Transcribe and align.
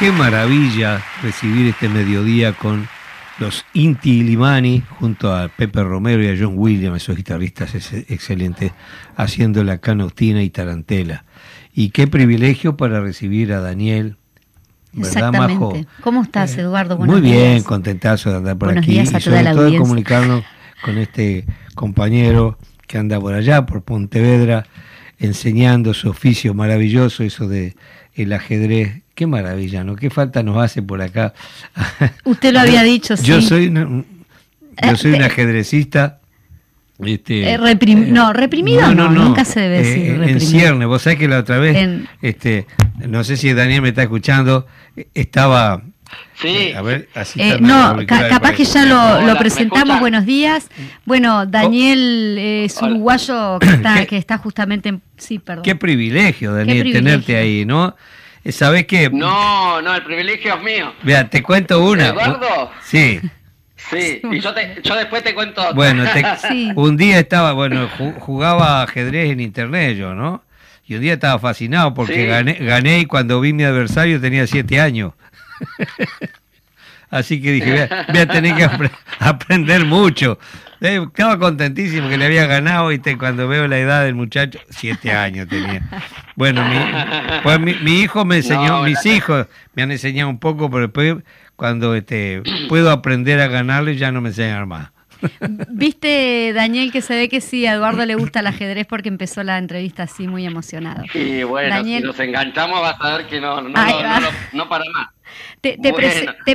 Qué 0.00 0.12
maravilla 0.12 1.04
recibir 1.22 1.66
este 1.66 1.90
mediodía 1.90 2.54
con 2.54 2.88
los 3.38 3.66
Inti 3.74 4.22
Limani 4.22 4.82
junto 4.98 5.36
a 5.36 5.48
Pepe 5.48 5.82
Romero 5.82 6.24
y 6.24 6.28
a 6.28 6.36
John 6.40 6.54
Williams, 6.56 7.02
esos 7.02 7.16
guitarristas 7.16 7.74
excelentes, 8.08 8.72
haciendo 9.14 9.62
la 9.62 9.76
canotina 9.76 10.42
y 10.42 10.48
tarantela. 10.48 11.26
Y 11.74 11.90
qué 11.90 12.06
privilegio 12.06 12.78
para 12.78 13.00
recibir 13.00 13.52
a 13.52 13.60
Daniel. 13.60 14.16
¿Verdad, 14.94 15.32
Majo? 15.34 15.74
¿Cómo 16.00 16.22
estás, 16.22 16.56
eh, 16.56 16.62
Eduardo? 16.62 16.96
muy 16.96 17.20
bien, 17.20 17.62
contentazo 17.62 18.30
de 18.30 18.36
andar 18.38 18.56
por 18.56 18.76
aquí 18.76 19.00
y 19.00 19.06
sobre 19.06 19.44
todo 19.44 19.70
de 19.70 19.76
comunicarnos 19.76 20.44
con 20.82 20.96
este 20.96 21.44
compañero 21.74 22.58
que 22.86 22.96
anda 22.96 23.20
por 23.20 23.34
allá, 23.34 23.66
por 23.66 23.82
Pontevedra, 23.82 24.64
enseñando 25.18 25.92
su 25.92 26.08
oficio 26.08 26.54
maravilloso, 26.54 27.22
eso 27.22 27.46
de 27.48 27.76
el 28.14 28.32
ajedrez. 28.32 29.02
Qué 29.20 29.26
maravilla, 29.26 29.84
¿no? 29.84 29.96
Qué 29.96 30.08
falta 30.08 30.42
nos 30.42 30.56
hace 30.56 30.80
por 30.80 31.02
acá. 31.02 31.34
Usted 32.24 32.54
lo 32.54 32.60
había 32.60 32.82
dicho, 32.82 33.18
sí. 33.18 33.26
Yo 33.26 33.42
soy, 33.42 33.70
yo 33.70 34.96
soy 34.96 35.12
un 35.12 35.20
eh, 35.20 35.26
ajedrecista. 35.26 36.20
Este, 37.04 37.52
eh, 37.52 37.58
no, 38.08 38.32
reprimido 38.32 38.94
no, 38.94 39.10
nunca 39.10 39.44
se 39.44 39.60
debe 39.60 39.82
decir. 39.82 40.22
en 40.22 40.40
cierne, 40.40 40.86
vos 40.86 41.02
sabés 41.02 41.18
que 41.18 41.28
la 41.28 41.40
otra 41.40 41.58
vez, 41.58 42.00
este, 42.22 42.66
no 42.96 43.22
sé 43.22 43.36
si 43.36 43.52
Daniel 43.52 43.82
me 43.82 43.90
está 43.90 44.04
escuchando, 44.04 44.66
estaba 45.12 45.82
Sí. 46.40 46.48
Eh, 46.48 46.74
a 46.74 46.80
ver, 46.80 47.10
así 47.14 47.38
eh, 47.42 47.58
no, 47.60 47.98
capaz 48.06 48.54
que 48.54 48.64
ya 48.64 48.86
lo, 48.86 49.38
presentamos. 49.38 50.00
Buenos 50.00 50.24
días. 50.24 50.70
Bueno, 51.04 51.44
Daniel 51.44 52.38
es 52.38 52.80
uruguayo 52.80 53.58
que 53.58 53.68
está, 53.68 54.06
que 54.06 54.16
está 54.16 54.38
justamente 54.38 54.88
en... 54.88 55.02
Sí, 55.18 55.38
perdón. 55.38 55.62
Qué 55.62 55.76
privilegio, 55.76 56.54
Daniel, 56.54 56.90
tenerte 56.90 57.36
ahí, 57.36 57.66
¿no? 57.66 57.94
Eh, 58.44 58.52
¿Sabés 58.52 58.86
qué? 58.86 59.10
No, 59.10 59.82
no, 59.82 59.94
el 59.94 60.02
privilegio 60.02 60.54
es 60.54 60.62
mío. 60.62 60.94
Vea, 61.02 61.28
te 61.28 61.42
cuento 61.42 61.82
una. 61.84 62.08
¿Eduardo? 62.08 62.70
Sí. 62.82 63.20
Sí, 63.90 64.20
y 64.30 64.40
yo, 64.40 64.54
te, 64.54 64.80
yo 64.82 64.94
después 64.94 65.22
te 65.24 65.34
cuento 65.34 65.60
otra. 65.62 65.72
Bueno, 65.74 66.04
un 66.76 66.96
día 66.96 67.18
estaba, 67.18 67.52
bueno, 67.52 67.88
jugaba 68.20 68.82
ajedrez 68.82 69.30
en 69.30 69.40
internet 69.40 69.96
yo, 69.96 70.14
¿no? 70.14 70.44
Y 70.86 70.94
un 70.94 71.00
día 71.00 71.14
estaba 71.14 71.38
fascinado 71.38 71.94
porque 71.94 72.26
gané, 72.26 72.54
gané 72.54 73.00
y 73.00 73.06
cuando 73.06 73.40
vi 73.40 73.52
mi 73.52 73.64
adversario 73.64 74.20
tenía 74.20 74.46
siete 74.46 74.80
años. 74.80 75.12
Así 77.10 77.42
que 77.42 77.52
dije, 77.52 77.88
voy 78.08 78.18
a, 78.20 78.26
tener 78.26 78.56
que 78.56 78.68
aprender 79.18 79.84
mucho. 79.84 80.38
Eh, 80.80 81.00
estaba 81.06 81.38
contentísimo 81.38 82.08
que 82.08 82.16
le 82.16 82.24
había 82.24 82.46
ganado 82.46 82.90
y 82.90 82.98
te, 82.98 83.18
cuando 83.18 83.46
veo 83.46 83.68
la 83.68 83.78
edad 83.78 84.04
del 84.04 84.14
muchacho, 84.14 84.58
siete 84.70 85.12
años 85.12 85.46
tenía. 85.48 85.82
Bueno, 86.36 86.64
mi, 86.64 86.76
pues 87.42 87.60
mi, 87.60 88.00
hijo 88.00 88.24
me 88.24 88.36
enseñó, 88.36 88.82
mis 88.82 89.04
hijos 89.04 89.46
me 89.74 89.82
han 89.82 89.90
enseñado 89.90 90.30
un 90.30 90.38
poco, 90.38 90.70
pero 90.70 90.82
después 90.82 91.16
cuando 91.56 91.94
este, 91.94 92.42
puedo 92.68 92.90
aprender 92.90 93.40
a 93.40 93.48
ganarle 93.48 93.96
ya 93.96 94.10
no 94.10 94.22
me 94.22 94.30
enseñan 94.30 94.66
más. 94.66 94.90
Viste, 95.68 96.52
Daniel, 96.54 96.90
que 96.90 97.02
se 97.02 97.14
ve 97.14 97.28
que 97.28 97.42
sí, 97.42 97.66
a 97.66 97.74
Eduardo 97.74 98.06
le 98.06 98.14
gusta 98.14 98.40
el 98.40 98.46
ajedrez 98.46 98.86
porque 98.86 99.08
empezó 99.08 99.42
la 99.42 99.58
entrevista 99.58 100.04
así 100.04 100.26
muy 100.26 100.46
emocionado. 100.46 101.04
Y 101.12 101.42
bueno, 101.42 101.84
si 101.84 102.00
nos 102.00 102.18
enganchamos 102.18 102.80
vas 102.80 102.96
a 103.00 103.18
ver 103.18 103.26
que 103.26 103.40
no, 103.40 103.60
no, 103.60 103.70
no 104.52 104.68
para 104.68 104.84
más. 104.94 105.08
Te, 105.60 105.76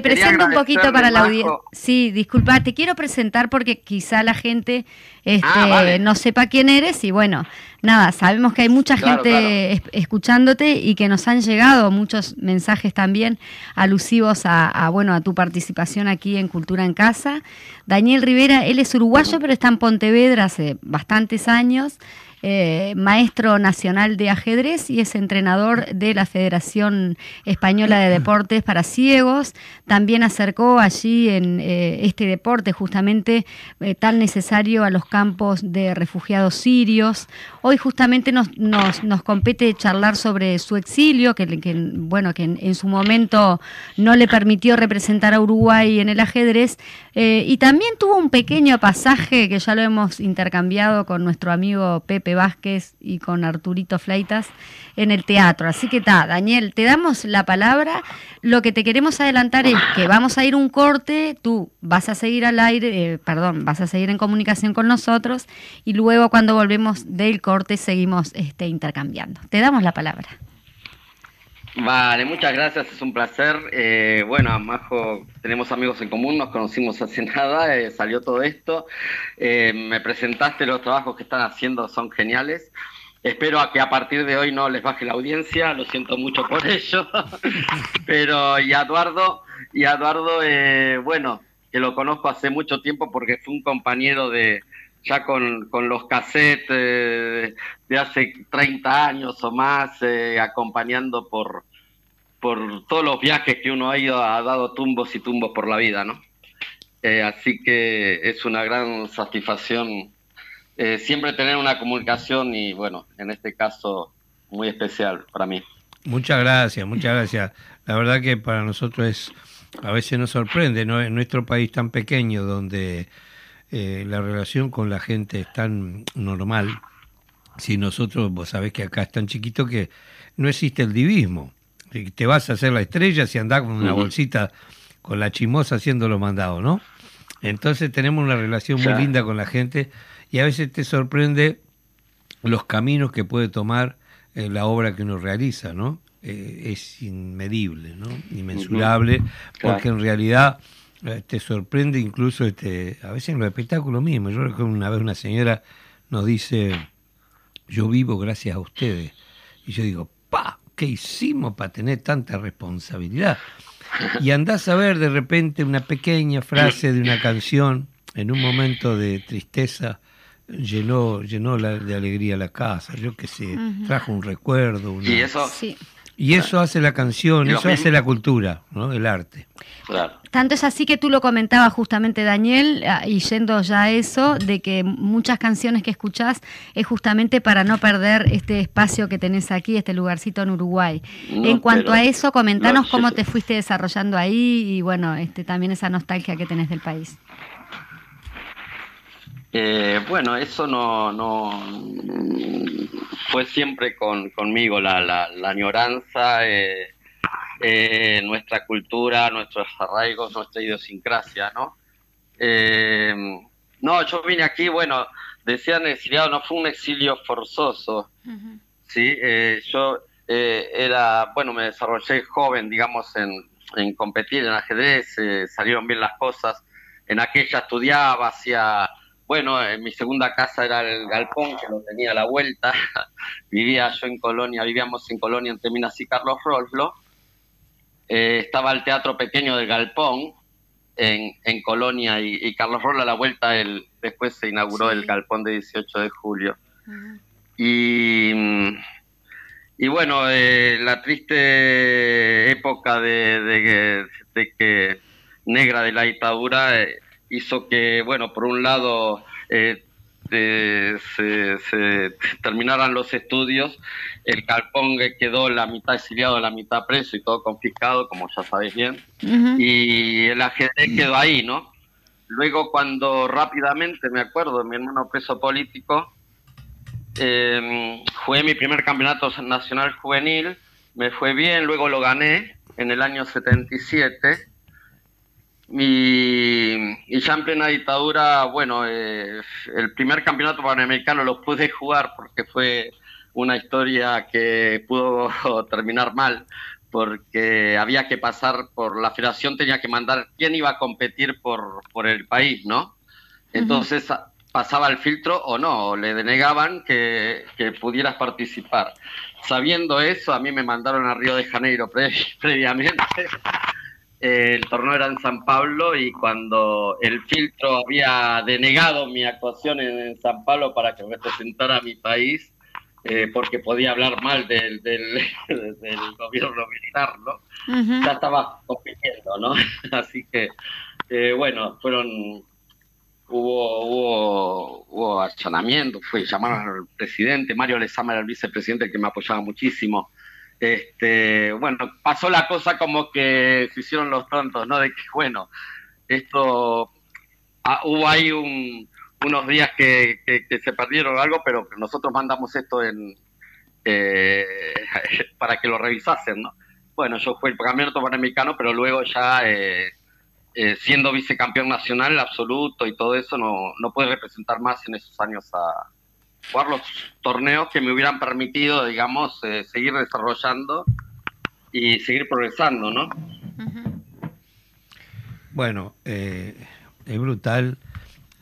presento 0.02 0.46
un 0.46 0.54
poquito 0.54 0.92
para 0.92 1.12
la 1.12 1.22
audiencia. 1.22 1.54
Sí, 1.72 2.12
disculpa, 2.12 2.64
te 2.64 2.74
quiero 2.74 2.96
presentar 2.96 3.50
porque 3.50 3.80
quizá 3.80 4.24
la 4.24 4.34
gente 4.34 4.86
este, 5.24 5.48
ah, 5.48 5.98
no 6.00 6.16
sepa 6.16 6.48
quién 6.48 6.70
eres 6.70 7.04
y 7.04 7.12
bueno, 7.12 7.46
nada, 7.82 8.12
sabemos 8.12 8.54
que 8.54 8.64
hay 8.64 8.70
mucha 8.70 8.98
gente 8.98 9.82
escuchándote 9.92 10.74
y 10.74 10.96
que 10.96 11.08
nos 11.08 11.28
han 11.28 11.42
llegado 11.42 11.92
muchos 11.92 12.38
mensajes 12.38 12.94
también 12.94 13.40
alusivos 13.76 14.46
a, 14.46 14.68
a, 14.68 14.90
bueno, 14.90 15.14
a 15.14 15.22
tu 15.22 15.34
participación 15.34 16.08
aquí 16.08 16.38
en 16.38 16.48
Cultura 16.48 16.86
en 16.86 16.94
Casa. 16.94 17.42
Daniel 17.86 18.22
Rivera, 18.22 18.66
él 18.66 18.80
es 18.80 18.94
uruguayo, 18.96 19.40
pero 19.40 19.54
está 19.54 19.68
en 19.68 19.78
Pontevedra 19.78 20.46
hace 20.46 20.78
bastantes 20.82 21.48
años. 21.48 21.98
Eh, 22.48 22.94
maestro 22.96 23.58
nacional 23.58 24.18
de 24.18 24.30
ajedrez 24.30 24.92
y 24.92 25.00
es 25.00 25.16
entrenador 25.16 25.88
de 25.88 26.14
la 26.14 26.28
Federación 26.28 27.18
Española 27.44 27.98
de 27.98 28.12
Deportes 28.12 28.62
para 28.62 28.84
Ciegos. 28.84 29.56
También 29.88 30.22
acercó 30.22 30.78
allí 30.78 31.28
en 31.28 31.60
eh, 31.60 32.06
este 32.06 32.28
deporte 32.28 32.72
justamente 32.72 33.48
eh, 33.80 33.96
tan 33.96 34.20
necesario 34.20 34.84
a 34.84 34.92
los 34.92 35.06
campos 35.06 35.62
de 35.72 35.96
refugiados 35.96 36.54
sirios. 36.54 37.30
Hoy 37.68 37.78
justamente 37.78 38.32
nos, 38.32 38.56
nos, 38.60 39.04
nos 39.04 39.24
compete 39.24 39.74
charlar 39.74 40.18
sobre 40.18 40.60
su 40.60 40.76
exilio, 40.76 41.34
que, 41.34 41.48
bueno, 41.96 42.32
que 42.36 42.44
en, 42.44 42.76
su 42.76 42.88
momento 42.88 43.60
no 43.98 44.16
le 44.16 44.28
permitió 44.28 44.76
representar 44.76 45.34
a 45.34 45.40
Uruguay 45.40 46.00
en 46.00 46.10
el 46.10 46.20
ajedrez, 46.20 46.78
y 47.16 47.58
también 47.58 47.94
tuvo 47.98 48.18
un 48.18 48.30
pequeño 48.30 48.78
pasaje 48.78 49.50
que 49.50 49.58
ya 49.58 49.74
lo 49.74 49.82
hemos 49.82 50.20
intercambiado 50.20 51.08
con 51.08 51.24
nuestro 51.24 51.52
amigo 51.52 52.04
Pepe 52.06 52.36
Vázquez 52.36 52.94
y 53.00 53.18
con 53.18 53.44
Arturito 53.44 53.98
Fleitas 53.98 54.48
en 54.96 55.10
el 55.10 55.26
teatro. 55.26 55.68
Así 55.68 55.88
que 55.88 55.98
está, 55.98 56.28
Daniel, 56.28 56.74
te 56.76 56.84
damos 56.84 57.26
la 57.26 57.46
palabra. 57.46 58.04
Lo 58.42 58.62
que 58.62 58.74
te 58.74 58.84
queremos 58.84 59.20
adelantar 59.22 59.66
es 59.66 59.76
que 59.96 60.08
vamos 60.08 60.38
a 60.38 60.46
ir 60.46 60.56
un 60.56 60.70
corte, 60.70 61.38
tú 61.42 61.72
vas 61.82 62.10
a 62.10 62.16
seguir 62.16 62.46
al 62.46 62.60
aire, 62.60 63.14
eh, 63.14 63.18
perdón, 63.18 63.66
vas 63.66 63.82
a 63.82 63.88
seguir 63.88 64.10
en 64.10 64.18
comunicación 64.18 64.74
con 64.74 64.88
nosotros 64.88 65.48
y 65.84 65.94
luego 65.94 66.30
cuando 66.30 66.54
volvemos 66.54 67.06
del 67.08 67.42
corte 67.42 67.55
seguimos 67.78 68.34
este, 68.34 68.68
intercambiando. 68.68 69.42
Te 69.50 69.60
damos 69.60 69.84
la 69.84 69.94
palabra. 69.94 70.28
Vale, 71.78 72.24
muchas 72.24 72.54
gracias, 72.54 72.90
es 72.90 73.02
un 73.02 73.14
placer. 73.14 73.58
Eh, 73.74 74.24
bueno, 74.26 74.58
Majo, 74.60 75.28
tenemos 75.42 75.74
amigos 75.74 76.02
en 76.02 76.08
común, 76.08 76.38
nos 76.38 76.50
conocimos 76.50 77.02
hace 77.02 77.22
nada, 77.26 77.76
eh, 77.76 77.92
salió 77.92 78.22
todo 78.22 78.42
esto. 78.44 78.86
Eh, 79.36 79.74
me 79.74 80.00
presentaste 80.00 80.66
los 80.66 80.82
trabajos 80.82 81.18
que 81.18 81.24
están 81.24 81.42
haciendo, 81.42 81.90
son 81.90 82.10
geniales. 82.12 82.72
Espero 83.24 83.60
que 83.74 83.82
a 83.82 83.90
partir 83.90 84.26
de 84.26 84.38
hoy 84.38 84.54
no 84.54 84.70
les 84.70 84.84
baje 84.84 85.04
la 85.04 85.14
audiencia, 85.14 85.74
lo 85.74 85.84
siento 85.84 86.18
mucho 86.18 86.48
por 86.48 86.66
ello. 86.68 87.08
Pero, 88.06 88.58
y 88.60 88.72
Eduardo, 88.72 89.44
y 89.74 89.84
Eduardo, 89.84 90.40
bueno, 91.04 91.42
que 91.74 91.80
lo 91.80 91.94
conozco 91.94 92.30
hace 92.30 92.50
mucho 92.50 92.82
tiempo 92.82 93.12
porque 93.12 93.38
fue 93.44 93.54
un 93.54 93.62
compañero 93.62 94.30
de, 94.30 94.64
ya 95.06 95.24
con, 95.24 95.70
con 95.70 95.88
los 95.88 96.08
cassettes 96.08 96.66
eh, 96.70 97.56
de 97.88 97.98
hace 97.98 98.34
30 98.50 99.08
años 99.08 99.44
o 99.44 99.52
más, 99.52 100.02
eh, 100.02 100.40
acompañando 100.40 101.28
por, 101.30 101.64
por 102.40 102.86
todos 102.88 103.06
los 103.06 103.20
viajes 103.20 103.58
que 103.62 103.72
uno 103.72 103.92
ha 103.92 103.98
ido, 103.98 104.22
ha 104.22 104.42
dado 104.42 104.74
tumbos 104.74 105.16
y 105.16 105.20
tumbos 105.20 105.52
por 105.54 105.68
la 105.68 105.78
vida, 105.78 106.04
¿no? 106.04 106.22
Eh, 107.04 107.22
así 107.22 107.62
que 107.64 108.20
es 108.28 108.46
una 108.46 108.64
gran 108.64 109.08
satisfacción 109.10 110.12
siempre 111.00 111.32
tener 111.32 111.56
una 111.56 111.80
comunicación 111.80 112.54
y, 112.54 112.74
bueno, 112.74 113.08
en 113.18 113.32
este 113.32 113.56
caso, 113.56 114.14
muy 114.50 114.68
especial 114.68 115.24
para 115.32 115.46
mí. 115.46 115.64
Muchas 116.04 116.42
gracias, 116.42 116.86
muchas 116.86 117.14
gracias. 117.14 117.54
La 117.86 117.96
verdad 117.96 118.20
que 118.20 118.36
para 118.36 118.64
nosotros 118.64 119.08
es, 119.08 119.32
a 119.82 119.94
veces 119.94 120.20
nos 120.20 120.32
sorprende, 120.32 120.86
¿no? 120.86 121.02
En 121.02 121.16
nuestro 121.16 121.46
país 121.46 121.72
tan 121.72 121.92
pequeño, 121.92 122.44
donde 122.44 123.08
eh, 123.72 124.06
la 124.08 124.22
relación 124.22 124.70
con 124.70 124.90
la 124.90 125.00
gente 125.00 125.40
es 125.42 125.54
tan 125.54 126.06
normal, 126.14 126.82
si 127.58 127.78
nosotros, 127.78 128.32
vos 128.32 128.50
sabés 128.50 128.74
que 128.74 128.84
acá 128.84 129.04
es 129.04 129.12
tan 129.12 129.28
chiquito 129.28 129.66
que 129.66 129.90
no 130.38 130.50
existe 130.50 130.84
el 130.84 130.94
divismo. 130.94 131.54
Te 132.16 132.26
vas 132.26 132.50
a 132.50 132.54
hacer 132.54 132.74
la 132.74 132.82
estrella 132.82 133.26
si 133.26 133.38
andás 133.38 133.62
con 133.62 133.72
una 133.72 133.94
bolsita 133.94 134.52
con 135.02 135.20
la 135.20 135.32
chimosa 135.32 135.76
haciendo 135.76 136.10
los 136.10 136.20
mandados, 136.20 136.62
¿no? 136.62 136.82
Entonces 137.42 137.92
tenemos 137.92 138.24
una 138.24 138.36
relación 138.36 138.82
muy 138.82 138.94
linda 138.96 139.24
con 139.24 139.38
la 139.38 139.46
gente 139.46 139.92
y 140.32 140.40
a 140.40 140.46
veces 140.46 140.72
te 140.72 140.84
sorprende 140.84 141.62
los 142.42 142.66
caminos 142.66 143.12
que 143.12 143.24
puede 143.24 143.48
tomar 143.48 143.98
eh, 144.34 144.50
la 144.50 144.66
obra 144.66 144.96
que 144.96 145.04
uno 145.04 145.18
realiza, 145.18 145.74
¿no? 145.74 146.00
Eh, 146.22 146.72
es 146.72 147.02
inmedible, 147.04 147.96
¿no? 147.96 148.08
Inmensurable, 148.32 149.22
porque 149.62 149.90
en 149.90 150.00
realidad 150.00 150.58
eh, 150.58 150.64
te 151.28 151.40
sorprende 151.40 152.00
incluso 152.00 152.46
este 152.46 153.00
a 153.04 153.12
veces 153.12 153.30
en 153.30 153.40
los 153.40 153.48
espectáculos 153.48 154.02
mismos. 154.02 154.34
Yo 154.34 154.44
recuerdo 154.44 154.66
una 154.66 154.90
vez 154.90 155.02
una 155.02 155.16
señora 155.16 155.64
nos 156.10 156.26
dice, 156.26 156.90
yo 157.68 157.88
vivo 157.88 158.18
gracias 158.18 158.56
a 158.56 158.60
ustedes. 158.60 159.12
Y 159.66 159.72
yo 159.72 159.84
digo, 159.84 160.10
pa, 160.30 160.60
¿qué 160.76 160.86
hicimos 160.86 161.56
para 161.56 161.72
tener 161.72 162.02
tanta 162.02 162.38
responsabilidad? 162.38 163.38
Y 164.22 164.32
andás 164.32 164.68
a 164.68 164.76
ver 164.76 165.00
de 165.00 165.10
repente 165.10 165.64
una 165.64 165.82
pequeña 165.82 166.42
frase 166.42 166.92
de 166.92 167.02
una 167.02 167.22
canción 167.22 167.88
en 168.14 168.32
un 168.32 168.42
momento 168.42 168.98
de 168.98 169.20
tristeza 169.20 170.00
llenó 170.48 171.24
llenó 171.24 171.58
la, 171.58 171.80
de 171.80 171.96
alegría 171.96 172.38
la 172.38 172.50
casa 172.50 172.94
yo 172.96 173.16
qué 173.16 173.26
sé 173.26 173.58
trajo 173.88 174.12
un 174.12 174.22
recuerdo 174.22 175.02
y 175.02 175.22
eso 175.22 175.50
Y 176.18 176.36
eso 176.36 176.60
hace 176.60 176.80
la 176.80 176.94
canción, 176.94 177.50
eso 177.50 177.70
hace 177.70 177.92
la 177.92 178.04
cultura, 178.04 178.62
¿no? 178.72 178.94
El 178.94 179.06
arte. 179.06 179.48
Tanto 180.32 180.56
es 180.56 180.64
así 180.64 180.86
que 180.86 180.98
tú 180.98 181.10
lo 181.10 181.22
comentabas 181.22 181.72
justamente, 181.72 182.24
Daniel, 182.24 182.84
ah, 182.88 183.08
y 183.08 183.20
yendo 183.20 183.62
ya 183.62 183.84
a 183.84 183.92
eso, 183.92 184.36
de 184.36 184.62
que 184.62 184.84
muchas 184.84 185.40
canciones 185.40 185.84
que 185.84 185.92
escuchás 185.92 186.42
es 186.74 186.86
justamente 186.86 187.42
para 187.42 187.64
no 187.64 187.78
perder 187.78 188.28
este 188.32 188.60
espacio 188.60 189.08
que 189.08 189.18
tenés 189.18 189.52
aquí, 189.52 189.78
este 189.78 189.94
lugarcito 189.94 190.42
en 190.42 190.50
Uruguay. 190.50 191.02
en 191.30 191.60
cuanto 191.60 191.92
a 191.92 192.04
eso, 192.04 192.32
comentanos 192.32 192.88
cómo 192.90 193.12
te 193.12 193.24
fuiste 193.24 193.54
desarrollando 193.54 194.18
ahí 194.18 194.76
y 194.78 194.82
bueno, 194.82 195.16
este, 195.16 195.44
también 195.44 195.72
esa 195.72 195.90
nostalgia 195.90 196.36
que 196.36 196.46
tenés 196.46 196.70
del 196.70 196.80
país. 196.80 197.18
Eh, 199.58 200.02
bueno, 200.10 200.36
eso 200.36 200.68
no, 200.68 201.14
no 201.14 201.50
fue 203.30 203.46
siempre 203.46 203.96
con, 203.96 204.30
conmigo, 204.32 204.82
la, 204.82 205.00
la, 205.00 205.30
la 205.30 205.50
añoranza, 205.52 206.46
eh, 206.46 206.94
eh, 207.62 208.22
nuestra 208.22 208.66
cultura, 208.66 209.30
nuestros 209.30 209.66
arraigos, 209.80 210.34
nuestra 210.34 210.62
idiosincrasia, 210.62 211.54
¿no? 211.56 211.78
no, 213.80 214.06
yo 214.06 214.24
vine 214.24 214.44
aquí, 214.44 214.68
bueno, 214.68 215.08
decían 215.46 215.88
exiliado, 215.88 216.30
no 216.30 216.42
fue 216.42 216.58
un 216.58 216.68
exilio 216.68 217.16
forzoso, 217.26 218.12
¿sí? 218.90 219.18
yo 219.72 220.00
era, 220.28 221.32
bueno, 221.34 221.54
me 221.54 221.64
desarrollé 221.64 222.24
joven, 222.24 222.70
digamos, 222.70 223.16
en, 223.16 223.32
en 223.78 223.96
competir 223.96 224.44
en 224.44 224.52
ajedrez, 224.52 225.16
salieron 225.48 225.88
bien 225.88 226.02
las 226.02 226.18
cosas, 226.18 226.62
en 227.08 227.22
aquella 227.22 227.60
estudiaba, 227.60 228.28
hacía 228.28 228.90
bueno, 229.28 229.64
en 229.64 229.82
mi 229.82 229.92
segunda 229.92 230.36
casa 230.36 230.66
era 230.66 230.82
el 230.82 231.08
galpón, 231.08 231.58
que 231.58 231.68
lo 231.68 231.82
tenía 231.82 232.12
a 232.12 232.14
la 232.14 232.26
vuelta. 232.26 232.74
Vivía 233.50 233.90
yo 233.90 234.08
en 234.08 234.20
Colonia, 234.20 234.64
vivíamos 234.64 235.10
en 235.10 235.18
Colonia 235.18 235.52
entre 235.52 235.72
Minas 235.72 236.00
y 236.00 236.06
Carlos 236.06 236.38
Roslo. 236.44 236.94
Eh, 238.08 238.44
estaba 238.46 238.72
el 238.72 238.84
teatro 238.84 239.18
pequeño 239.18 239.58
del 239.58 239.66
galpón 239.66 240.34
en, 240.96 241.34
en 241.44 241.62
Colonia 241.64 242.22
y, 242.22 242.54
Carlos 242.56 242.84
Roslo 242.84 243.02
a 243.02 243.06
la 243.06 243.16
vuelta, 243.16 243.58
el, 243.58 243.88
después 244.00 244.36
se 244.36 244.50
inauguró 244.50 244.92
el 244.92 245.06
galpón 245.06 245.44
de 245.44 245.54
18 245.54 246.00
de 246.00 246.10
julio. 246.10 246.58
Y, 247.58 248.32
y 249.78 249.88
bueno, 249.88 250.30
eh, 250.30 250.78
la 250.82 251.02
triste 251.02 252.52
época 252.52 253.02
de, 253.02 254.08
de, 254.36 254.54
que 254.56 255.00
negra 255.46 255.82
de 255.82 255.92
la 255.92 256.04
dictadura... 256.04 256.80
Eh, 256.84 257.00
hizo 257.30 257.68
que, 257.68 258.02
bueno, 258.02 258.34
por 258.34 258.46
un 258.46 258.64
lado 258.64 259.24
eh, 259.50 259.84
se, 260.30 262.16
terminaran 262.42 262.94
los 262.94 263.14
estudios, 263.14 263.78
el 264.24 264.46
Calpón 264.46 264.98
quedó 265.20 265.50
la 265.50 265.68
mitad 265.68 265.96
exiliado, 265.96 266.40
la 266.40 266.50
mitad 266.50 266.86
preso 266.86 267.16
y 267.16 267.24
todo 267.24 267.44
confiscado, 267.44 268.08
como 268.08 268.28
ya 268.36 268.44
sabéis 268.44 268.74
bien, 268.74 269.04
y 269.22 270.26
el 270.26 270.42
ajedrez 270.42 270.96
quedó 270.96 271.16
ahí, 271.16 271.44
¿no? 271.44 271.72
Luego 272.28 272.72
cuando 272.72 273.28
rápidamente, 273.28 274.10
me 274.10 274.22
acuerdo, 274.22 274.64
mi 274.64 274.76
hermano 274.76 275.08
preso 275.12 275.40
político, 275.40 276.12
eh, 277.20 278.04
jugué 278.26 278.44
mi 278.44 278.56
primer 278.56 278.84
campeonato 278.84 279.30
nacional 279.44 279.94
juvenil, 279.94 280.58
me 280.96 281.12
fue 281.12 281.34
bien, 281.34 281.66
luego 281.66 281.88
lo 281.88 282.00
gané 282.00 282.58
en 282.78 282.90
el 282.90 283.02
año 283.02 283.26
77 283.26 284.55
y, 285.68 287.20
ya 287.20 287.34
en 287.34 287.44
plena 287.44 287.68
dictadura, 287.68 288.46
bueno, 288.46 288.86
eh, 288.88 289.42
el 289.76 289.94
primer 289.94 290.24
campeonato 290.24 290.62
panamericano 290.62 291.24
lo 291.24 291.42
pude 291.42 291.70
jugar 291.70 292.14
porque 292.16 292.44
fue 292.44 292.92
una 293.34 293.58
historia 293.58 294.28
que 294.32 294.84
pudo 294.88 295.30
terminar 295.70 296.14
mal, 296.14 296.46
porque 296.92 297.78
había 297.78 298.08
que 298.08 298.18
pasar 298.18 298.70
por 298.74 299.02
la 299.02 299.12
federación, 299.12 299.58
tenía 299.58 299.82
que 299.82 299.88
mandar 299.88 300.28
quién 300.38 300.56
iba 300.56 300.70
a 300.70 300.78
competir 300.78 301.42
por, 301.42 301.82
por 301.92 302.08
el 302.08 302.28
país, 302.28 302.66
¿no? 302.66 302.96
Entonces 303.52 304.08
pasaba 304.52 304.88
el 304.88 304.98
filtro 305.00 305.42
o 305.44 305.58
no, 305.58 305.90
o 305.90 305.96
le 305.98 306.14
denegaban 306.14 306.84
que, 306.84 307.46
que, 307.58 307.72
pudieras 307.72 308.16
participar. 308.16 308.94
Sabiendo 309.44 310.00
eso, 310.00 310.34
a 310.34 310.40
mí 310.40 310.52
me 310.52 310.64
mandaron 310.64 311.06
a 311.06 311.14
Río 311.14 311.36
de 311.36 311.46
Janeiro 311.46 311.90
previamente 312.40 313.28
el 314.20 314.66
torneo 314.68 314.94
era 314.94 315.08
en 315.08 315.20
San 315.20 315.44
Pablo 315.44 315.96
y 315.96 316.12
cuando 316.12 316.98
el 317.02 317.22
filtro 317.24 317.84
había 317.86 318.42
denegado 318.46 319.08
mi 319.08 319.24
actuación 319.24 319.80
en, 319.80 320.18
San 320.20 320.46
Pablo 320.46 320.74
para 320.74 320.96
que 320.96 321.04
representara 321.04 321.78
a 321.78 321.82
mi 321.82 321.96
país, 321.96 322.54
eh, 323.04 323.30
porque 323.34 323.60
podía 323.60 323.92
hablar 323.92 324.22
mal 324.24 324.48
del, 324.48 324.82
del, 324.82 325.20
gobierno 326.18 326.66
militar, 326.68 327.20
¿no? 327.20 328.04
Ya 328.04 328.14
estaba 328.14 328.62
compitiendo, 328.66 329.38
¿no? 329.40 329.54
Así 329.92 330.26
que, 330.32 330.50
eh, 331.10 331.34
bueno, 331.34 331.78
fueron, 331.82 332.08
hubo, 333.28 333.86
hubo, 333.86 334.86
hubo 334.90 335.22
accionamiento, 335.22 336.00
fue, 336.02 336.26
llamaron 336.26 336.68
al 336.68 336.88
presidente, 336.98 337.54
Mario 337.54 337.78
Lezama 337.78 338.14
era 338.14 338.22
el 338.22 338.28
vicepresidente 338.28 338.92
que 338.92 338.98
me 338.98 339.10
apoyaba 339.10 339.42
muchísimo, 339.42 340.10
este, 340.60 341.52
bueno, 341.54 341.78
pasó 342.02 342.30
la 342.30 342.48
cosa 342.48 342.78
como 342.78 343.12
que 343.12 343.70
se 343.74 343.80
hicieron 343.80 344.10
los 344.10 344.28
tontos, 344.28 344.68
¿no? 344.68 344.80
De 344.80 344.90
que, 344.90 345.02
bueno, 345.14 345.50
esto, 346.08 346.92
ah, 347.64 347.82
hubo 347.84 348.08
ahí 348.08 348.32
unos 348.32 349.48
días 349.48 349.72
que, 349.78 350.22
se 350.64 350.74
perdieron 350.74 351.18
algo, 351.18 351.42
pero 351.44 351.68
nosotros 351.78 352.14
mandamos 352.14 352.56
esto 352.56 352.84
en 352.84 353.16
eh, 353.84 354.46
para 355.38 355.58
que 355.58 355.68
lo 355.68 355.78
revisasen, 355.78 356.42
¿no? 356.42 356.54
Bueno, 356.96 357.18
yo 357.18 357.36
fui 357.40 357.52
el 357.52 357.58
campeonato 357.58 358.02
panamericano, 358.02 358.56
pero 358.58 358.74
luego 358.74 359.04
ya 359.04 359.42
eh, 359.44 359.92
eh, 360.54 360.76
siendo 360.78 361.12
vicecampeón 361.12 361.68
nacional 361.68 362.18
absoluto 362.18 362.88
y 362.88 362.96
todo 362.96 363.16
eso, 363.16 363.38
no, 363.38 363.74
no 363.80 363.92
pude 363.92 364.08
representar 364.08 364.62
más 364.62 364.88
en 364.88 364.96
esos 364.96 365.20
años 365.20 365.54
a, 365.54 365.90
jugar 366.52 366.70
los 366.70 366.82
torneos 367.22 367.70
que 367.72 367.82
me 367.82 367.92
hubieran 367.92 368.20
permitido, 368.20 368.86
digamos, 368.86 369.40
eh, 369.44 369.64
seguir 369.64 369.94
desarrollando 369.94 370.86
y 371.72 372.00
seguir 372.00 372.28
progresando, 372.30 372.92
¿no? 372.92 373.10
Bueno, 375.52 375.96
eh, 376.06 376.56
es 377.06 377.20
brutal 377.20 377.78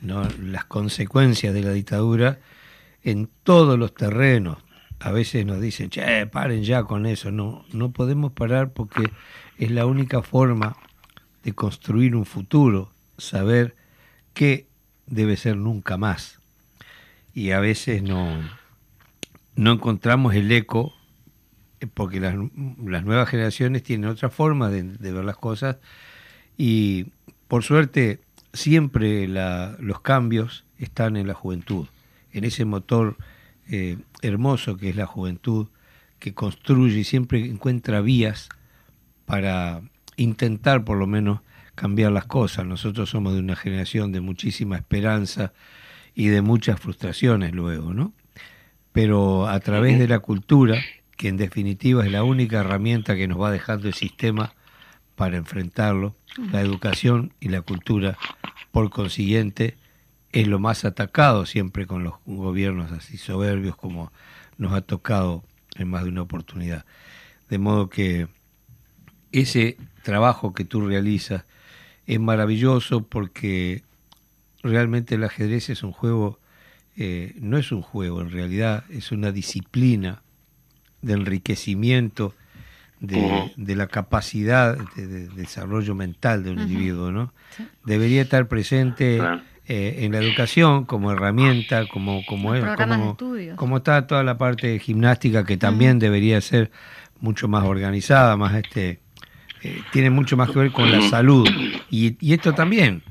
¿no? 0.01 0.27
las 0.41 0.65
consecuencias 0.65 1.53
de 1.53 1.61
la 1.61 1.71
dictadura 1.71 2.39
en 3.03 3.29
todos 3.43 3.77
los 3.77 3.93
terrenos. 3.93 4.57
A 4.99 5.11
veces 5.11 5.45
nos 5.45 5.59
dicen, 5.59 5.89
che, 5.89 6.25
paren 6.27 6.63
ya 6.63 6.83
con 6.83 7.05
eso. 7.05 7.31
No, 7.31 7.65
no 7.73 7.91
podemos 7.91 8.31
parar 8.31 8.71
porque 8.71 9.11
es 9.57 9.71
la 9.71 9.85
única 9.85 10.21
forma 10.21 10.75
de 11.43 11.53
construir 11.53 12.15
un 12.15 12.25
futuro, 12.25 12.91
saber 13.17 13.75
qué 14.33 14.67
debe 15.05 15.35
ser 15.35 15.57
nunca 15.57 15.97
más 15.97 16.39
y 17.33 17.51
a 17.51 17.59
veces 17.59 18.03
no, 18.03 18.37
no 19.55 19.71
encontramos 19.71 20.35
el 20.35 20.51
eco 20.51 20.93
eh, 21.79 21.87
porque 21.91 22.19
las, 22.19 22.35
nuevas 22.35 23.29
generaciones 23.29 23.83
tienen 23.83 24.09
otra 24.09 24.29
forma 24.29 24.69
de, 24.69 24.83
ver 24.83 25.25
las 25.25 25.37
cosas 25.37 25.77
y 26.57 27.07
por 27.47 27.63
suerte 27.63 28.21
siempre 28.53 29.27
los 29.27 30.01
cambios 30.01 30.65
están 30.77 31.17
en 31.17 31.27
la 31.27 31.33
juventud, 31.33 31.87
en 32.31 32.43
ese 32.43 32.65
motor 32.65 33.17
eh, 33.69 33.97
hermoso 34.21 34.77
que 34.77 34.89
es 34.89 34.95
la 34.95 35.05
juventud, 35.05 35.67
que 36.19 36.33
construye 36.33 36.99
y 36.99 37.03
siempre 37.03 37.45
encuentra 37.45 38.01
vías 38.01 38.49
para 39.25 39.81
intentar 40.15 40.83
por 40.85 40.97
lo 40.97 41.07
menos 41.07 41.41
cambiar 41.75 42.11
las 42.11 42.25
cosas. 42.25 42.65
Nosotros 42.65 43.09
somos 43.09 43.33
de 43.33 43.39
una 43.39 43.55
generación 43.55 44.11
de 44.11 44.21
muchísima 44.21 44.77
esperanza, 44.77 45.53
y 46.15 46.27
de 46.27 46.41
muchas 46.41 46.79
frustraciones 46.79 47.53
luego, 47.53 47.93
¿no? 47.93 48.13
Pero 48.91 49.47
a 49.47 49.59
través 49.59 49.97
de 49.99 50.07
la 50.07 50.19
cultura, 50.19 50.81
que 51.17 51.27
en 51.27 51.37
definitiva 51.37 52.05
es 52.05 52.11
la 52.11 52.23
única 52.23 52.59
herramienta 52.59 53.15
que 53.15 53.27
nos 53.27 53.41
va 53.41 53.51
dejando 53.51 53.87
el 53.87 53.93
sistema 53.93 54.53
para 55.15 55.37
enfrentarlo, 55.37 56.15
la 56.51 56.61
educación 56.61 57.33
y 57.39 57.49
la 57.49 57.61
cultura, 57.61 58.17
por 58.71 58.89
consiguiente, 58.89 59.77
es 60.31 60.47
lo 60.47 60.59
más 60.59 60.83
atacado 60.83 61.45
siempre 61.45 61.85
con 61.85 62.03
los 62.03 62.15
gobiernos 62.25 62.91
así 62.91 63.17
soberbios 63.17 63.75
como 63.75 64.11
nos 64.57 64.73
ha 64.73 64.81
tocado 64.81 65.43
en 65.75 65.89
más 65.89 66.03
de 66.03 66.09
una 66.09 66.23
oportunidad. 66.23 66.85
De 67.49 67.59
modo 67.59 67.89
que 67.89 68.27
ese 69.31 69.77
trabajo 70.01 70.53
que 70.53 70.65
tú 70.65 70.87
realizas 70.87 71.45
es 72.05 72.19
maravilloso 72.19 73.03
porque 73.03 73.83
realmente 74.63 75.15
el 75.15 75.23
ajedrez 75.23 75.69
es 75.69 75.83
un 75.83 75.91
juego, 75.91 76.39
eh, 76.95 77.35
no 77.39 77.57
es 77.57 77.71
un 77.71 77.81
juego, 77.81 78.21
en 78.21 78.31
realidad 78.31 78.85
es 78.89 79.11
una 79.11 79.31
disciplina 79.31 80.21
de 81.01 81.13
enriquecimiento 81.13 82.33
de, 82.99 83.75
la 83.75 83.87
capacidad 83.87 84.77
de, 84.95 85.27
desarrollo 85.27 85.93
mental 85.93 86.43
de 86.43 86.51
un 86.51 86.59
individuo, 86.61 87.11
¿no? 87.11 87.33
Debería 87.85 88.21
estar 88.21 88.47
presente 88.47 89.21
eh, 89.65 89.99
en 89.99 90.13
la 90.13 90.19
educación 90.19 90.85
como 90.85 91.11
herramienta, 91.11 91.85
como 91.87 92.25
como, 92.25 92.55
es, 92.55 92.63
como, 92.77 93.17
como, 93.57 93.77
está 93.77 94.07
toda 94.07 94.23
la 94.23 94.37
parte 94.37 94.67
de 94.67 94.79
gimnástica 94.79 95.45
que 95.45 95.57
también 95.57 95.99
debería 95.99 96.39
ser 96.39 96.71
mucho 97.19 97.49
más 97.49 97.65
organizada, 97.65 98.37
más 98.37 98.55
este, 98.55 99.01
eh, 99.63 99.81
tiene 99.91 100.09
mucho 100.09 100.37
más 100.37 100.49
que 100.49 100.59
ver 100.59 100.71
con 100.71 100.89
la 100.89 101.01
salud. 101.09 101.47
Y, 101.89 102.15
y 102.25 102.33
esto 102.33 102.53
también, 102.53 103.03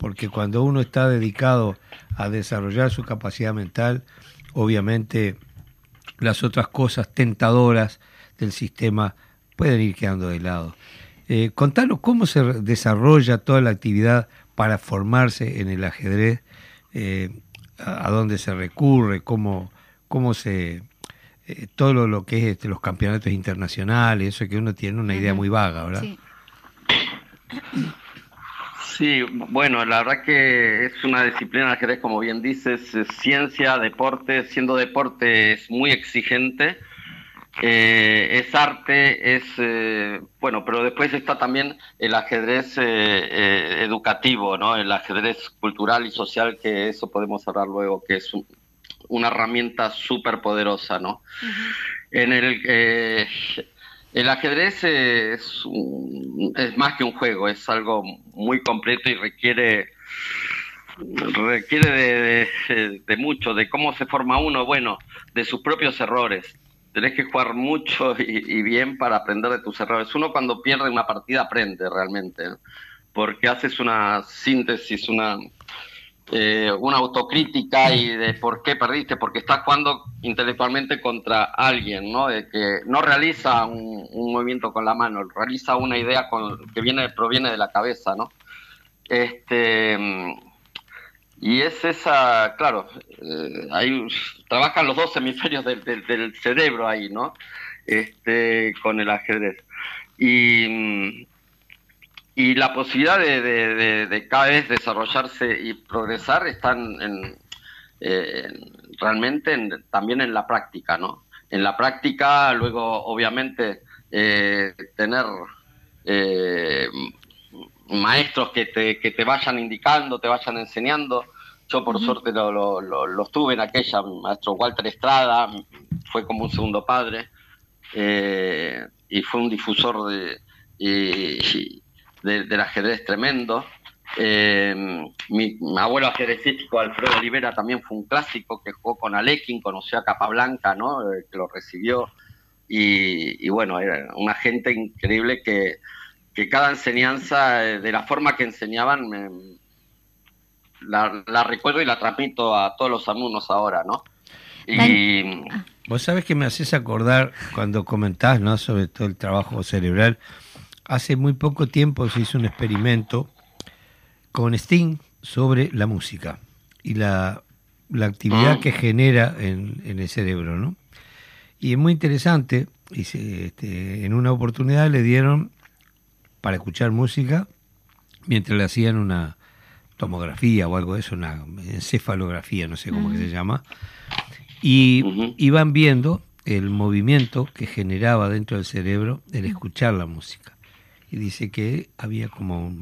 porque 0.00 0.30
cuando 0.30 0.62
uno 0.62 0.80
está 0.80 1.10
dedicado 1.10 1.76
a 2.16 2.30
desarrollar 2.30 2.90
su 2.90 3.04
capacidad 3.04 3.52
mental, 3.52 4.02
obviamente 4.54 5.36
las 6.18 6.42
otras 6.42 6.68
cosas 6.68 7.12
tentadoras 7.12 8.00
del 8.38 8.50
sistema 8.50 9.14
pueden 9.56 9.82
ir 9.82 9.94
quedando 9.94 10.30
de 10.30 10.40
lado. 10.40 10.74
Eh, 11.28 11.50
contanos 11.54 12.00
cómo 12.00 12.24
se 12.24 12.42
desarrolla 12.42 13.38
toda 13.38 13.60
la 13.60 13.68
actividad 13.68 14.28
para 14.54 14.78
formarse 14.78 15.60
en 15.60 15.68
el 15.68 15.84
ajedrez, 15.84 16.42
eh, 16.94 17.38
a, 17.78 18.10
dónde 18.10 18.38
se 18.38 18.54
recurre, 18.54 19.20
cómo, 19.20 19.70
cómo 20.08 20.32
se... 20.32 20.82
Eh, 21.46 21.66
todo 21.76 22.06
lo, 22.06 22.24
que 22.24 22.38
es 22.38 22.44
este, 22.44 22.68
los 22.68 22.80
campeonatos 22.80 23.32
internacionales, 23.32 24.34
eso 24.34 24.48
que 24.48 24.56
uno 24.56 24.74
tiene 24.74 24.98
una 24.98 25.14
idea 25.14 25.34
muy 25.34 25.50
vaga, 25.50 25.84
¿verdad? 25.84 26.00
Sí. 26.00 26.18
Sí, 29.00 29.22
bueno, 29.32 29.82
la 29.86 30.02
verdad 30.02 30.22
que 30.26 30.84
es 30.84 31.04
una 31.04 31.24
disciplina 31.24 31.72
ajedrez, 31.72 32.00
como 32.00 32.18
bien 32.18 32.42
dices, 32.42 32.94
ciencia, 33.22 33.78
deporte, 33.78 34.44
siendo 34.44 34.76
deporte 34.76 35.54
es 35.54 35.70
muy 35.70 35.90
exigente, 35.90 36.76
eh, 37.62 38.28
es 38.44 38.54
arte, 38.54 39.36
es, 39.36 39.44
eh, 39.56 40.20
bueno, 40.38 40.66
pero 40.66 40.84
después 40.84 41.14
está 41.14 41.38
también 41.38 41.78
el 41.98 42.14
ajedrez 42.14 42.76
eh, 42.76 43.84
educativo, 43.84 44.58
¿no? 44.58 44.76
El 44.76 44.92
ajedrez 44.92 45.48
cultural 45.48 46.04
y 46.04 46.10
social, 46.10 46.58
que 46.62 46.90
eso 46.90 47.10
podemos 47.10 47.48
hablar 47.48 47.68
luego, 47.68 48.04
que 48.06 48.16
es 48.16 48.30
una 49.08 49.28
herramienta 49.28 49.88
súper 49.92 50.42
poderosa, 50.42 50.98
¿no? 50.98 51.22
En 52.10 52.34
el 52.34 52.60
el 54.12 54.28
ajedrez 54.28 54.82
es, 54.84 55.64
es 56.56 56.76
más 56.76 56.94
que 56.94 57.04
un 57.04 57.12
juego, 57.12 57.48
es 57.48 57.68
algo 57.68 58.02
muy 58.32 58.62
completo 58.62 59.08
y 59.10 59.14
requiere 59.14 59.88
requiere 60.98 62.48
de, 63.06 63.16
mucho, 63.16 63.54
de 63.54 63.68
cómo 63.68 63.94
se 63.94 64.06
forma 64.06 64.38
uno, 64.38 64.66
bueno, 64.66 64.98
de 65.34 65.44
sus 65.44 65.60
propios 65.62 66.00
errores. 66.00 66.54
Tenés 66.92 67.14
que 67.14 67.24
jugar 67.24 67.54
mucho 67.54 68.16
y, 68.18 68.62
bien 68.62 68.98
para 68.98 69.16
aprender 69.16 69.50
de 69.50 69.60
tus 69.60 69.80
errores. 69.80 70.14
Uno 70.14 70.32
cuando 70.32 70.62
pierde 70.62 70.90
una 70.90 71.06
partida 71.06 71.42
aprende 71.42 71.88
realmente, 71.88 72.44
porque 73.12 73.48
haces 73.48 73.78
una 73.80 74.22
síntesis, 74.24 75.08
una, 75.08 75.38
eh, 76.32 76.70
una 76.78 76.98
autocrítica 76.98 77.92
y 77.92 78.08
de 78.08 78.34
por 78.34 78.62
qué 78.62 78.76
perdiste, 78.76 79.16
porque 79.16 79.40
estás 79.40 79.62
jugando 79.64 80.04
intelectualmente 80.22 81.00
contra 81.00 81.44
alguien, 81.44 82.12
¿no? 82.12 82.28
De 82.28 82.48
que 82.48 82.80
no 82.86 83.02
realiza 83.02 83.66
un, 83.66 84.08
movimiento 84.32 84.72
con 84.72 84.84
la 84.84 84.94
mano, 84.94 85.28
realiza 85.34 85.76
una 85.76 85.98
idea 85.98 86.28
con, 86.28 86.66
que 86.72 86.80
viene 86.80 87.08
proviene 87.10 87.50
de 87.50 87.56
la 87.56 87.72
cabeza, 87.72 88.14
¿no? 88.16 88.30
Este 89.08 89.98
y 91.40 91.62
es 91.62 91.82
esa, 91.84 92.54
claro, 92.58 92.86
eh, 93.08 94.06
trabajan 94.46 94.86
los 94.86 94.94
dos 94.94 95.16
hemisferios 95.16 95.64
del, 95.64 95.82
del, 95.82 96.36
cerebro 96.36 96.86
ahí, 96.86 97.08
¿no? 97.08 97.32
Este, 97.86 98.74
con 98.82 99.00
el 99.00 99.08
ajedrez. 99.08 99.56
Y, 100.18 101.26
y 102.40 102.54
la 102.54 102.72
posibilidad 102.72 103.18
de, 103.18 104.26
cada 104.30 104.46
vez 104.46 104.66
desarrollarse 104.66 105.60
y 105.60 105.74
progresar 105.74 106.46
están 106.46 106.96
en, 107.02 107.36
realmente 108.98 109.68
también 109.90 110.22
en 110.22 110.32
la 110.32 110.46
práctica, 110.46 110.96
¿no? 110.96 111.24
En 111.50 111.62
la 111.62 111.76
práctica, 111.76 112.54
luego, 112.54 113.04
obviamente, 113.04 113.82
eh, 114.10 114.72
tener 114.96 115.26
eh, 116.04 116.88
maestros 117.88 118.52
que 118.52 118.66
te, 118.66 118.98
que 118.98 119.10
te 119.10 119.24
vayan 119.24 119.58
indicando, 119.58 120.18
te 120.18 120.28
vayan 120.28 120.56
enseñando. 120.56 121.26
Yo, 121.68 121.84
por 121.84 122.00
suerte, 122.00 122.32
lo, 122.32 122.80
lo, 122.80 123.06
lo, 123.06 123.26
tuve 123.26 123.52
en 123.52 123.60
aquella, 123.60 124.00
maestro 124.02 124.52
Walter 124.52 124.86
Estrada, 124.86 125.50
fue 126.10 126.26
como 126.26 126.44
un 126.44 126.50
segundo 126.50 126.86
padre, 126.86 127.28
eh, 127.92 128.86
y 129.10 129.20
fue 129.22 129.42
un 129.42 129.50
difusor 129.50 130.08
de 130.10 130.40
del 132.22 132.60
ajedrez 132.60 133.04
tremendo. 133.04 133.64
Eh, 134.16 134.74
mi, 135.28 135.58
abuelo 135.78 136.08
ajedrecístico 136.08 136.80
Alfredo 136.80 137.18
Olivera 137.18 137.54
también 137.54 137.80
fue 137.82 137.98
un 137.98 138.04
clásico 138.04 138.60
que 138.62 138.72
jugó 138.72 138.96
con 138.96 139.14
Alekin, 139.14 139.60
conoció 139.60 139.98
a 139.98 140.04
Capablanca, 140.04 140.74
¿no? 140.74 141.12
Eh, 141.12 141.26
que 141.30 141.38
lo 141.38 141.46
recibió. 141.48 142.08
Y, 142.72 143.48
bueno, 143.48 143.80
era 143.80 144.14
una 144.14 144.34
gente 144.34 144.72
increíble 144.72 145.42
que, 145.42 145.78
cada 146.48 146.70
enseñanza, 146.70 147.64
eh, 147.68 147.80
de 147.80 147.92
la 147.92 148.04
forma 148.04 148.36
que 148.36 148.44
enseñaban, 148.44 149.10
la, 150.80 151.44
recuerdo 151.44 151.82
y 151.82 151.84
la 151.84 151.98
transmito 151.98 152.54
a 152.54 152.76
todos 152.76 152.90
los 152.90 153.08
alumnos 153.08 153.50
ahora, 153.50 153.82
¿no? 153.84 154.04
Y, 154.66 155.42
Vos 155.88 156.02
sabés 156.02 156.24
que 156.24 156.36
me 156.36 156.46
haces 156.46 156.72
acordar 156.72 157.32
cuando 157.54 157.84
comentás, 157.84 158.40
¿no? 158.40 158.56
Sobre 158.56 158.86
todo 158.86 159.08
el 159.08 159.16
trabajo 159.16 159.64
cerebral 159.64 160.20
Hace 160.90 161.14
muy 161.14 161.34
poco 161.34 161.68
tiempo 161.68 162.08
se 162.08 162.22
hizo 162.22 162.36
un 162.36 162.46
experimento 162.46 163.30
con 164.32 164.54
Sting 164.54 164.96
sobre 165.22 165.70
la 165.72 165.86
música 165.86 166.40
y 166.82 166.94
la, 166.94 167.44
actividad 168.02 168.54
ah. 168.54 168.60
que 168.60 168.72
genera 168.72 169.36
en, 169.38 169.84
el 169.84 170.08
cerebro, 170.08 170.56
¿no? 170.56 170.74
Y 171.60 171.70
es 171.70 171.78
muy 171.78 171.92
interesante, 171.92 172.66
y 172.90 173.02
este, 173.02 174.04
en 174.04 174.14
una 174.14 174.32
oportunidad 174.32 174.90
le 174.90 175.04
dieron 175.04 175.52
para 176.40 176.56
escuchar 176.56 176.90
música 176.90 177.46
mientras 178.26 178.58
le 178.58 178.64
hacían 178.64 178.96
una 178.96 179.36
tomografía 179.96 180.66
o 180.66 180.76
algo 180.76 180.94
de 180.94 181.00
eso, 181.00 181.14
una 181.14 181.44
encefalografía, 181.68 182.66
no 182.66 182.76
sé 182.76 182.90
cómo 182.90 183.12
que 183.12 183.18
se 183.18 183.30
llama, 183.30 183.62
y 184.60 185.34
iban 185.36 185.72
viendo 185.72 186.20
el 186.46 186.68
movimiento 186.68 187.48
que 187.54 187.66
generaba 187.66 188.28
dentro 188.28 188.56
del 188.56 188.66
cerebro 188.66 189.22
el 189.30 189.44
escuchar 189.44 189.94
la 189.94 190.06
música 190.06 190.56
y 191.10 191.16
dice 191.16 191.50
que 191.50 191.90
había 191.98 192.28
como 192.28 192.72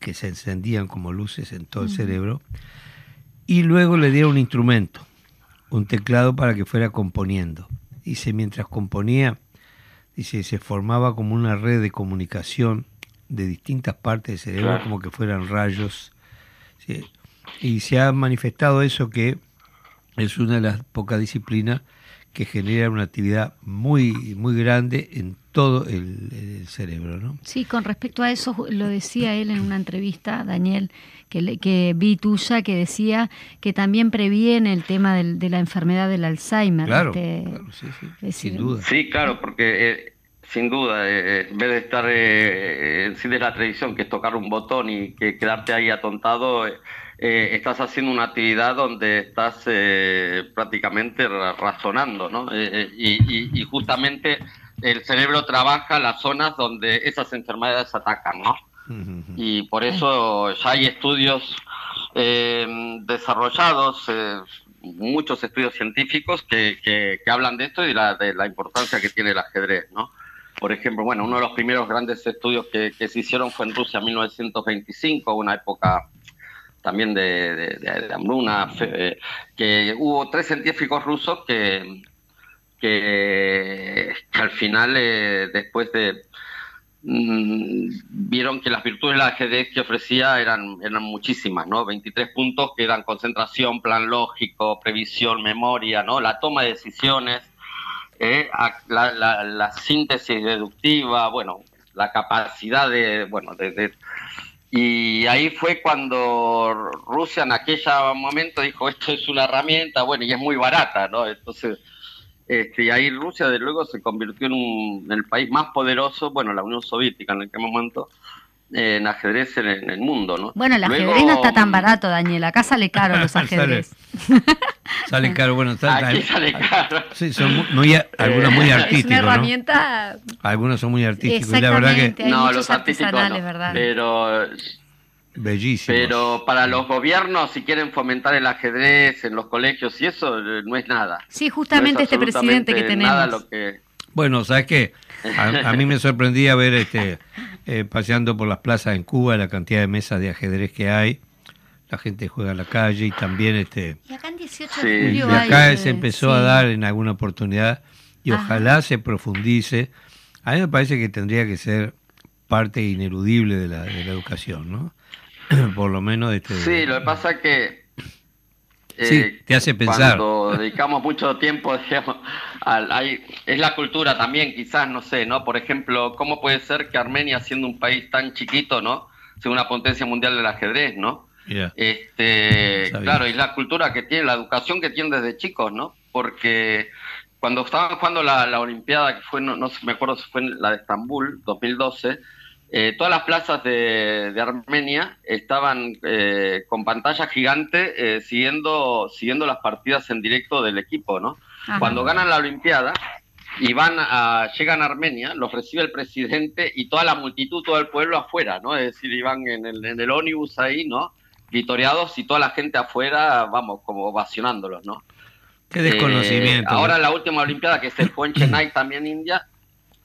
que 0.00 0.14
se 0.14 0.28
encendían 0.28 0.86
como 0.86 1.12
luces 1.12 1.52
en 1.52 1.64
todo 1.64 1.84
el 1.84 1.90
cerebro 1.90 2.40
y 3.46 3.62
luego 3.62 3.96
le 3.96 4.10
dieron 4.10 4.32
un 4.32 4.38
instrumento, 4.38 5.06
un 5.70 5.86
teclado 5.86 6.34
para 6.34 6.54
que 6.54 6.64
fuera 6.64 6.90
componiendo. 6.90 7.68
Dice, 8.04 8.32
mientras 8.32 8.66
componía, 8.66 9.38
dice, 10.16 10.42
se 10.42 10.58
formaba 10.58 11.14
como 11.14 11.34
una 11.34 11.56
red 11.56 11.80
de 11.80 11.90
comunicación 11.90 12.86
de 13.28 13.46
distintas 13.46 13.94
partes 13.94 14.44
del 14.44 14.54
cerebro, 14.54 14.82
como 14.82 14.98
que 14.98 15.10
fueran 15.10 15.48
rayos. 15.48 16.12
Y 17.60 17.80
se 17.80 18.00
ha 18.00 18.12
manifestado 18.12 18.82
eso 18.82 19.10
que 19.10 19.38
es 20.16 20.38
una 20.38 20.54
de 20.54 20.60
las 20.60 20.84
pocas 20.84 21.20
disciplinas 21.20 21.82
que 22.32 22.44
genera 22.44 22.90
una 22.90 23.04
actividad 23.04 23.54
muy, 23.62 24.34
muy 24.34 24.56
grande 24.56 25.08
en 25.12 25.36
todo 25.56 25.86
el, 25.86 26.66
cerebro, 26.68 27.16
¿no? 27.16 27.38
Sí, 27.40 27.64
con 27.64 27.82
respecto 27.82 28.22
a 28.22 28.30
eso, 28.30 28.66
lo 28.68 28.88
decía 28.88 29.34
él 29.34 29.50
en 29.50 29.60
una 29.60 29.76
entrevista, 29.76 30.44
Daniel, 30.44 30.90
que, 31.30 31.56
que 31.56 31.94
vi 31.96 32.16
tuya, 32.16 32.60
que 32.60 32.74
decía 32.74 33.30
que 33.60 33.72
también 33.72 34.10
previene 34.10 34.74
el 34.74 34.82
tema 34.82 35.14
de 35.14 35.48
la 35.48 35.58
enfermedad 35.58 36.10
del 36.10 36.26
Alzheimer. 36.26 36.84
Claro, 36.86 37.12
este, 37.14 37.44
sí, 37.72 37.86
sí, 38.20 38.32
sin 38.32 38.56
duda. 38.58 38.82
Sí, 38.82 39.08
claro, 39.08 39.40
porque... 39.40 39.90
Eh, 39.90 40.12
sin 40.48 40.70
duda, 40.70 41.08
eh, 41.08 41.40
eh, 41.40 41.48
en 41.50 41.58
vez 41.58 41.70
de 41.70 41.78
estar 41.78 42.04
eh, 42.08 43.06
en 43.06 43.16
sí 43.16 43.26
de 43.26 43.40
la 43.40 43.52
tradición, 43.52 43.96
que 43.96 44.02
es 44.02 44.08
tocar 44.08 44.36
un 44.36 44.48
botón 44.48 44.88
y 44.88 45.12
que 45.16 45.38
quedarte 45.38 45.72
ahí 45.72 45.90
atontado, 45.90 46.64
eh, 47.18 47.50
estás 47.52 47.80
haciendo 47.80 48.12
una 48.12 48.24
actividad 48.24 48.76
donde 48.76 49.20
estás 49.20 49.62
eh, 49.66 50.44
prácticamente 50.54 51.26
razonando, 51.26 52.28
¿no? 52.28 52.48
Eh, 52.52 52.90
y, 52.94 53.62
justamente 53.64 54.38
el 54.82 55.04
cerebro 55.04 55.44
trabaja 55.44 55.98
las 55.98 56.20
zonas 56.20 56.56
donde 56.56 57.02
esas 57.04 57.32
enfermedades 57.32 57.94
atacan, 57.94 58.42
¿no? 58.42 58.56
Y 59.36 59.62
por 59.64 59.82
eso 59.82 60.52
ya 60.52 60.70
hay 60.70 60.86
estudios 60.86 61.56
desarrollados, 62.14 64.06
muchos 64.80 65.42
estudios 65.42 65.74
científicos 65.74 66.42
que, 66.42 66.78
que, 66.82 67.30
hablan 67.30 67.56
de 67.56 67.64
esto 67.64 67.84
y 67.84 67.88
de 67.88 67.94
la, 67.94 68.14
de 68.14 68.32
la 68.32 68.46
importancia 68.46 69.00
que 69.00 69.10
tiene 69.10 69.30
el 69.30 69.38
ajedrez, 69.38 69.90
¿no? 69.90 70.12
Por 70.58 70.72
ejemplo, 70.72 71.04
bueno, 71.04 71.24
uno 71.24 71.36
de 71.36 71.42
los 71.42 71.52
primeros 71.52 71.88
grandes 71.88 72.26
estudios 72.26 72.66
que, 72.72 72.92
que 72.96 73.08
se 73.08 73.18
hicieron 73.18 73.50
fue 73.50 73.66
en 73.66 73.74
Rusia 73.74 73.98
en 73.98 74.06
1925, 74.06 75.34
una 75.34 75.54
época 75.54 76.08
también 76.86 77.14
de, 77.14 77.76
de, 77.80 78.14
hambruna, 78.14 78.72
eh, 78.80 79.18
que 79.56 79.92
hubo 79.98 80.30
tres 80.30 80.46
científicos 80.46 81.02
rusos 81.04 81.40
que, 81.44 82.00
que, 82.80 84.12
al 84.32 84.50
final, 84.50 84.94
eh, 84.96 85.48
después 85.52 85.90
de 85.92 86.22
mm, 87.02 87.88
vieron 88.08 88.60
que 88.60 88.70
las 88.70 88.82
virtudes 88.82 89.14
del 89.14 89.22
ajedrez 89.22 89.68
que 89.72 89.80
ofrecía 89.80 90.40
eran, 90.40 90.78
eran 90.82 91.02
muchísimas, 91.02 91.66
¿no? 91.66 91.84
23 91.84 92.28
puntos 92.34 92.72
que 92.76 92.84
eran 92.84 93.02
concentración, 93.02 93.80
plan 93.80 94.08
lógico, 94.08 94.80
previsión, 94.80 95.42
memoria, 95.42 96.02
¿no? 96.02 96.20
La 96.20 96.38
toma 96.40 96.62
de 96.62 96.70
decisiones, 96.70 97.42
eh, 98.18 98.48
la, 98.88 99.72
síntesis 99.72 100.42
deductiva, 100.42 101.28
bueno, 101.28 101.60
la 101.94 102.12
capacidad 102.12 102.88
de, 102.90 103.24
bueno, 103.24 103.54
de, 103.54 103.92
y 104.70 105.26
ahí 105.26 105.50
fue 105.50 105.80
cuando 105.80 106.90
Rusia 107.06 107.44
en 107.44 107.52
aquel 107.52 107.80
momento 108.14 108.62
dijo, 108.62 108.88
esto 108.88 109.12
es 109.12 109.28
una 109.28 109.44
herramienta, 109.44 110.02
bueno, 110.02 110.24
y 110.24 110.32
es 110.32 110.38
muy 110.38 110.56
barata, 110.56 111.08
¿no? 111.08 111.26
Entonces, 111.26 111.78
este, 112.48 112.84
y 112.84 112.90
ahí 112.90 113.10
Rusia, 113.10 113.48
de 113.48 113.58
luego, 113.58 113.84
se 113.84 114.00
convirtió 114.00 114.46
en, 114.46 115.10
el 115.10 115.24
país 115.24 115.50
más 115.50 115.68
poderoso, 115.74 116.30
bueno, 116.30 116.52
la 116.52 116.62
Unión 116.62 116.82
Soviética 116.82 117.32
en 117.32 117.42
aquel 117.42 117.60
momento, 117.60 118.08
en 118.72 119.06
ajedrez 119.06 119.56
en, 119.58 119.66
el 119.66 120.00
mundo, 120.00 120.36
¿no? 120.36 120.52
Bueno, 120.54 120.76
el 120.76 120.84
ajedrez 120.84 121.24
no 121.24 121.34
está 121.34 121.52
tan 121.52 121.72
barato, 121.72 122.08
Daniel. 122.08 122.44
Acá 122.44 122.62
sale 122.62 122.90
caro 122.90 123.16
los 123.18 123.34
ajedrez. 123.34 123.94
sale, 125.08 125.32
caro, 125.34 125.54
bueno, 125.54 125.72
está, 125.72 125.96
Aquí 125.96 126.22
sale 126.22 126.52
caro. 126.52 127.02
Sí, 127.12 127.32
son 127.32 127.66
muy, 127.74 127.96
algunos 128.18 128.52
muy 128.52 128.70
artísticos. 128.70 129.12
Es 129.12 129.18
una 129.20 129.32
herramienta. 129.32 130.16
Algunos 130.42 130.80
son 130.80 130.92
muy 130.92 131.04
artísticos. 131.04 131.60
la 131.60 131.70
verdad 131.70 132.14
que. 132.14 132.24
no, 132.26 132.52
los 132.52 132.70
artísticos 132.70 133.28
no, 133.28 133.42
¿verdad? 133.42 133.70
Pero. 133.72 134.46
Bellísimo. 135.36 135.96
Pero 135.96 136.44
para 136.46 136.66
los 136.66 136.88
gobiernos, 136.88 137.50
si 137.52 137.62
quieren 137.62 137.92
fomentar 137.92 138.34
el 138.34 138.46
ajedrez 138.46 139.24
en 139.24 139.34
los 139.34 139.46
colegios 139.46 140.00
y 140.00 140.06
eso, 140.06 140.40
no 140.40 140.76
es 140.76 140.88
nada. 140.88 141.18
Sí, 141.28 141.48
justamente 141.48 142.04
este 142.04 142.18
presidente 142.18 142.74
que 142.74 142.82
tenemos. 142.82 143.12
Nada 143.12 143.26
lo 143.26 143.48
que... 143.48 143.80
Bueno, 144.14 144.44
¿sabes 144.44 144.66
qué? 144.66 144.94
A, 145.64 145.72
mí 145.74 145.84
me 145.84 145.98
sorprendía 145.98 146.54
ver 146.54 146.72
este 146.72 147.18
eh, 147.66 147.84
paseando 147.84 148.36
por 148.36 148.48
las 148.48 148.58
plazas 148.58 148.96
en 148.96 149.02
Cuba 149.02 149.36
la 149.36 149.48
cantidad 149.48 149.80
de 149.80 149.88
mesas 149.88 150.20
de 150.20 150.30
ajedrez 150.30 150.72
que 150.72 150.88
hay. 150.88 151.20
La 151.90 151.98
gente 151.98 152.26
juega 152.26 152.52
en 152.52 152.56
la 152.56 152.64
calle 152.64 153.06
y 153.06 153.10
también 153.10 153.54
este. 153.56 153.98
Y 154.08 154.14
acá 154.14 154.28
en 154.28 154.36
18 154.38 154.82
de 154.82 155.02
julio. 155.02 155.28
Y 155.30 155.34
acá 155.34 155.76
se 155.76 155.90
empezó 155.90 156.32
a 156.32 156.40
dar 156.40 156.66
en 156.66 156.82
alguna 156.82 157.12
oportunidad 157.12 157.82
y 158.24 158.32
ojalá 158.32 158.82
se 158.82 158.98
profundice. 158.98 159.90
A 160.42 160.54
mí 160.54 160.60
me 160.60 160.68
parece 160.68 160.98
que 160.98 161.08
tendría 161.08 161.46
que 161.46 161.56
ser 161.56 161.94
parte 162.48 162.82
ineludible 162.82 163.56
de 163.56 163.68
la, 163.68 163.82
de 163.82 164.04
la 164.04 164.12
educación, 164.12 164.72
¿no? 164.72 164.94
Por 165.74 165.90
lo 165.90 166.00
menos 166.00 166.32
este. 166.32 166.54
Sí, 166.54 166.86
lo 166.86 166.98
que 166.98 167.04
pasa 167.04 167.30
es 167.32 167.38
que 167.38 167.86
sí, 168.98 169.16
eh, 169.16 169.42
te 169.44 169.54
hace 169.54 169.74
pensar. 169.74 170.16
Cuando 170.16 170.56
dedicamos 170.58 171.02
mucho 171.02 171.36
tiempo, 171.36 171.76
digamos, 171.88 172.16
al, 172.60 173.20
es 173.46 173.58
la 173.58 173.74
cultura 173.74 174.16
también, 174.16 174.54
quizás, 174.54 174.88
no 174.88 175.02
sé, 175.02 175.26
¿no? 175.26 175.44
Por 175.44 175.56
ejemplo, 175.56 176.14
¿cómo 176.16 176.40
puede 176.40 176.60
ser 176.60 176.88
que 176.88 176.98
Armenia, 176.98 177.40
siendo 177.40 177.66
un 177.66 177.78
país 177.78 178.10
tan 178.10 178.34
chiquito, 178.34 178.80
¿no? 178.82 179.08
Sea 179.40 179.52
una 179.52 179.68
potencia 179.68 180.06
mundial 180.06 180.36
del 180.36 180.46
ajedrez, 180.46 180.96
¿no? 180.96 181.28
Este, 181.76 182.90
claro, 183.02 183.26
y 183.26 183.32
la 183.32 183.54
cultura 183.54 183.92
que 183.92 184.02
tiene, 184.02 184.24
la 184.24 184.34
educación 184.34 184.80
que 184.80 184.90
tiene 184.90 185.16
desde 185.16 185.36
chicos, 185.36 185.72
¿no? 185.72 185.94
Porque 186.10 186.88
cuando 187.38 187.64
estaban 187.64 187.96
jugando 187.98 188.22
la, 188.22 188.46
la 188.46 188.60
Olimpiada, 188.60 189.16
que 189.16 189.22
fue, 189.22 189.40
no, 189.40 189.56
no 189.56 189.70
me 189.82 189.92
acuerdo 189.92 190.16
si 190.16 190.28
fue 190.30 190.42
la 190.42 190.70
de 190.70 190.76
Estambul, 190.76 191.42
2012, 191.44 192.18
eh, 192.68 192.94
todas 192.98 193.10
las 193.10 193.22
plazas 193.22 193.62
de, 193.62 194.34
Armenia 194.40 195.18
estaban 195.22 195.96
eh, 196.02 196.64
con 196.68 196.84
pantalla 196.84 197.26
gigante 197.28 198.16
eh, 198.16 198.20
siguiendo, 198.20 199.08
siguiendo 199.08 199.46
las 199.46 199.58
partidas 199.58 200.10
en 200.10 200.20
directo 200.20 200.62
del 200.62 200.78
equipo, 200.78 201.20
¿no? 201.20 201.38
Cuando 201.78 202.04
ganan 202.04 202.28
la 202.28 202.36
Olimpiada 202.36 202.92
y 203.58 203.72
van 203.72 203.94
a, 203.98 204.50
llegan 204.56 204.82
a 204.82 204.86
Armenia, 204.86 205.34
los 205.34 205.50
recibe 205.52 205.82
el 205.82 205.90
presidente 205.90 206.70
y 206.74 206.88
toda 206.88 207.04
la 207.04 207.14
multitud, 207.14 207.62
todo 207.62 207.78
el 207.78 207.88
pueblo 207.88 208.18
afuera, 208.18 208.60
¿no? 208.60 208.76
Es 208.76 208.94
decir, 208.94 209.12
iban 209.12 209.46
en 209.48 209.66
el, 209.66 209.84
en 209.84 210.00
el 210.00 210.10
ónibus 210.10 210.58
ahí, 210.58 210.86
¿no? 210.86 211.12
Vitoreados 211.50 212.18
y 212.18 212.24
toda 212.24 212.40
la 212.40 212.50
gente 212.50 212.78
afuera, 212.78 213.44
vamos, 213.46 213.80
como 213.84 214.06
ovacionándolos, 214.06 214.84
¿no? 214.84 215.02
Qué 215.68 215.82
desconocimiento. 215.82 216.70
ahora 216.70 216.98
la 216.98 217.10
última 217.10 217.42
Olimpiada 217.42 217.80
que 217.80 217.90
se 217.90 218.06
fue 218.08 218.28
en 218.28 218.34
Chennai, 218.34 218.72
también 218.72 219.06
India, 219.06 219.48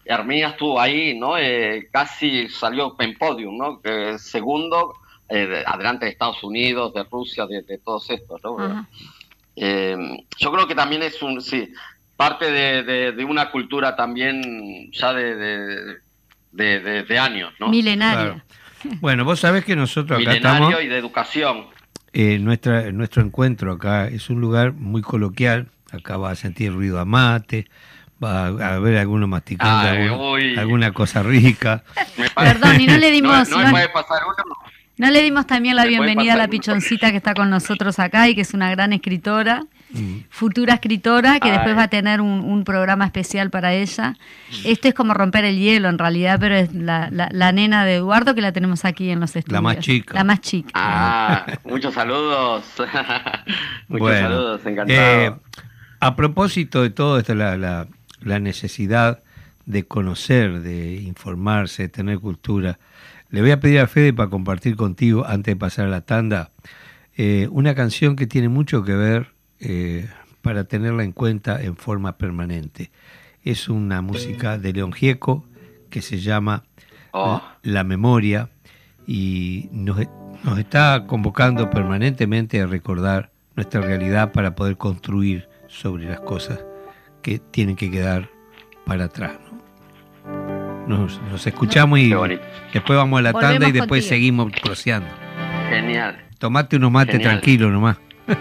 Armenia 0.10 0.50
estuvo 0.50 0.80
ahí, 0.80 1.18
¿no? 1.18 1.38
Eh, 1.38 1.88
casi 1.92 2.50
salió 2.50 2.96
en 3.00 3.18
podium, 3.18 3.58
¿no? 3.58 3.82
segundo, 4.18 4.96
eh, 5.30 5.64
adelante 5.66 6.06
de 6.06 6.12
Estados 6.12 6.44
Unidos, 6.44 6.94
de 6.94 7.04
Rusia, 7.04 7.46
de, 7.46 7.78
todos 7.78 8.10
estos, 8.10 8.42
¿no? 8.44 8.88
Eh, 9.56 9.98
yo 10.38 10.52
creo 10.52 10.68
que 10.68 10.76
también 10.76 11.04
es 11.04 11.22
un, 11.22 11.42
sí, 11.42 11.72
parte 12.16 12.52
de, 12.52 13.26
una 13.26 13.52
cultura 13.52 13.96
también 13.96 14.92
ya 14.92 15.14
de, 15.14 16.00
de 16.52 17.20
años, 17.20 17.54
¿no? 17.60 17.70
Milenaria. 17.70 18.44
Bueno, 19.00 19.24
vos 19.24 19.40
sabés 19.40 19.64
que 19.64 19.76
nosotros 19.76 20.20
acá 20.20 20.30
Milenario 20.30 20.82
y 20.82 20.88
de 20.88 20.98
educación. 20.98 21.68
nuestra, 22.14 22.92
nuestro 22.92 23.22
encuentro 23.22 23.74
acá 23.74 24.08
es 24.08 24.30
un 24.30 24.42
lugar 24.42 24.74
muy 24.74 25.02
coloquial, 25.02 25.68
acá 25.92 26.18
va 26.18 26.32
a 26.32 26.36
sentir 26.36 26.74
ruido 26.74 27.00
a 27.00 27.06
mate, 27.06 27.68
va 28.24 28.46
a 28.48 28.76
haber 28.76 28.98
alguno 28.98 29.28
masticando 29.28 30.36
alguna 30.58 30.92
cosa 30.92 31.24
rica. 31.24 31.84
Perdón, 32.36 32.82
y 32.82 32.88
no 32.88 32.98
le 32.98 33.12
dimos... 33.12 33.50
No, 34.98 35.10
le 35.10 35.24
dimos 35.24 35.48
también 35.48 35.76
la 35.76 35.86
bienvenida 35.86 36.34
a 36.34 36.38
la 36.38 36.48
pichoncita 36.48 37.10
que 37.10 37.18
está 37.18 37.34
con 37.34 37.50
nosotros 37.50 37.98
acá 37.98 38.30
y 38.30 38.36
que 38.36 38.42
es 38.42 38.54
una 38.54 38.70
gran 38.70 38.94
escritora, 38.94 39.64
mm. 39.90 40.18
futura 40.30 40.76
escritora, 40.76 41.40
que 41.40 41.50
después 41.50 41.76
va 41.76 41.84
a 41.84 41.88
tener 41.88 42.22
un, 42.22 42.64
programa 42.64 43.06
especial 43.06 43.50
para 43.50 43.74
ella. 43.74 44.16
Esto 44.64 44.90
es 44.90 44.94
como 44.94 45.16
romper 45.16 45.44
el 45.46 45.58
hielo 45.58 45.90
en 45.90 45.98
realidad, 45.98 46.38
pero 46.40 46.54
es 46.54 46.72
la, 46.76 47.10
la, 47.10 47.52
nena 47.52 47.84
de 47.84 47.96
Eduardo 47.96 48.36
que 48.36 48.42
la 48.42 48.52
tenemos 48.52 48.86
aquí 48.86 49.10
en 49.10 49.22
los 49.22 49.36
estudios. 49.36 49.54
La 49.54 49.62
más 49.62 49.80
chica. 49.80 50.14
La 50.14 50.24
más 50.24 50.42
chica. 50.42 50.70
Ah, 50.76 51.46
muchos 51.64 51.96
saludos. 51.96 52.64
muchos 53.88 54.20
saludos, 54.20 54.66
encantado. 54.68 55.00
Eh, 55.00 55.34
a 56.00 56.16
propósito 56.16 56.84
de 56.84 56.92
todo 56.92 57.18
esto, 57.18 57.34
la 57.34 57.58
la 57.58 57.88
necesidad 58.22 59.24
de 59.66 59.88
conocer, 59.88 60.62
de 60.62 60.96
informarse, 60.96 61.84
de 61.84 61.90
tener 61.90 62.20
cultura. 62.20 62.80
Le 63.30 63.42
voy 63.42 63.52
a 63.52 63.60
pedir 63.60 63.80
a 63.80 63.88
Fede 63.88 64.14
para 64.14 64.30
compartir 64.30 64.76
contigo, 64.76 65.26
antes 65.26 65.54
de 65.54 65.56
pasar 65.56 65.86
a 65.86 65.90
la 65.90 66.02
tanda, 66.02 66.52
eh, 67.16 67.48
una 67.52 67.76
canción 67.76 68.16
que 68.16 68.28
tiene 68.28 68.50
mucho 68.50 68.84
que 68.84 68.96
ver 68.96 69.34
eh, 69.60 70.10
para 70.42 70.66
tenerla 70.66 71.04
en 71.04 71.12
cuenta 71.12 71.62
en 71.62 71.76
forma 71.76 72.18
permanente. 72.18 72.92
Es 73.44 73.70
una 73.70 74.02
música 74.02 74.58
de 74.58 74.74
León 74.74 74.94
Gieco 74.94 75.46
que 75.90 76.02
se 76.02 76.20
llama 76.20 76.64
oh. 77.12 77.42
La 77.64 77.84
Memoria 77.84 78.50
y 79.08 79.70
nos, 79.72 80.00
nos 80.44 80.60
está 80.60 81.06
convocando 81.08 81.70
permanentemente 81.70 82.62
a 82.62 82.68
recordar 82.68 83.32
nuestra 83.56 83.82
realidad 83.82 84.32
para 84.32 84.56
poder 84.56 84.78
construir 84.78 85.48
sobre 85.68 86.06
las 86.06 86.20
cosas 86.22 86.60
que 87.22 87.40
tienen 87.40 87.76
que 87.76 87.90
quedar 87.90 88.30
para 88.86 89.06
atrás. 89.06 89.34
¿no? 90.88 91.08
Nos, 91.08 91.48
escuchamos 91.48 92.00
y 92.00 92.14
después 92.74 92.98
vamos 92.98 93.20
a 93.20 93.22
la 93.22 93.34
tanda 93.34 93.70
y 93.70 93.72
después 93.72 94.06
seguimos 94.06 94.52
proseando. 94.62 95.10
Genial. 95.70 96.18
Tomate 96.38 96.76
unos 96.78 96.92
mates 96.92 97.22
tranquilo 97.22 97.70
nomás. 97.70 97.98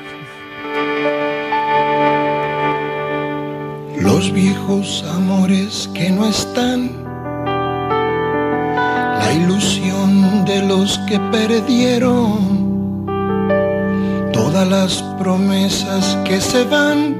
Los 4.01 4.33
viejos 4.33 5.05
amores 5.15 5.89
que 5.95 6.09
no 6.11 6.27
están, 6.27 6.91
la 7.45 9.33
ilusión 9.35 10.45
de 10.47 10.67
los 10.67 10.99
que 11.01 11.21
perdieron, 11.31 13.05
todas 14.33 14.67
las 14.67 15.03
promesas 15.19 16.17
que 16.25 16.41
se 16.41 16.65
van 16.65 17.20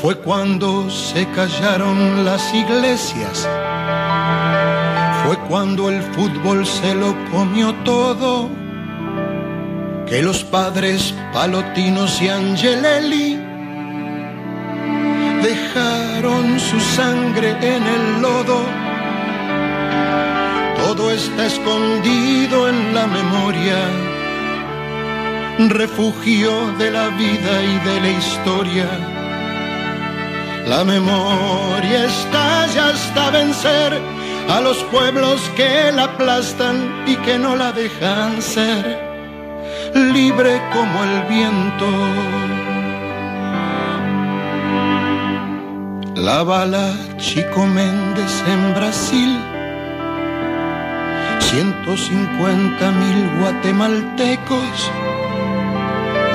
Fue 0.00 0.16
cuando 0.16 0.88
se 0.88 1.26
callaron 1.32 2.24
las 2.24 2.54
iglesias, 2.54 3.46
fue 5.24 5.36
cuando 5.46 5.90
el 5.90 6.02
fútbol 6.02 6.64
se 6.64 6.94
lo 6.94 7.14
comió 7.30 7.74
todo, 7.84 8.48
que 10.06 10.22
los 10.22 10.42
padres 10.42 11.14
Palotinos 11.34 12.22
y 12.22 12.28
Angelelli 12.28 13.38
dejaron 15.42 16.58
su 16.58 16.80
sangre 16.80 17.50
en 17.60 17.82
el 17.86 18.22
lodo. 18.22 18.60
Todo 20.78 21.10
está 21.10 21.46
escondido 21.46 22.70
en 22.70 22.94
la 22.94 23.06
memoria, 23.06 24.09
refugio 25.68 26.72
de 26.78 26.90
la 26.90 27.08
vida 27.08 27.62
y 27.62 27.78
de 27.88 28.00
la 28.00 28.08
historia. 28.08 28.88
La 30.66 30.84
memoria 30.84 32.06
estalla 32.06 32.90
hasta 32.90 33.30
vencer 33.30 34.00
a 34.48 34.60
los 34.60 34.78
pueblos 34.84 35.40
que 35.56 35.92
la 35.92 36.04
aplastan 36.04 37.04
y 37.06 37.16
que 37.16 37.38
no 37.38 37.56
la 37.56 37.72
dejan 37.72 38.40
ser. 38.40 38.98
Libre 39.94 40.62
como 40.72 41.04
el 41.04 41.22
viento. 41.28 41.86
La 46.14 46.42
bala 46.42 46.94
Chico 47.16 47.66
Méndez 47.66 48.44
en 48.46 48.74
Brasil, 48.74 49.38
150 51.40 52.90
mil 52.90 53.40
guatemaltecos, 53.40 54.90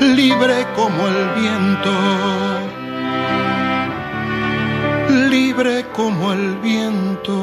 libre 0.00 0.66
como 0.76 1.08
el 1.08 1.28
viento 1.40 1.90
libre 5.34 5.84
como 5.92 6.32
el 6.32 6.56
viento. 6.56 7.34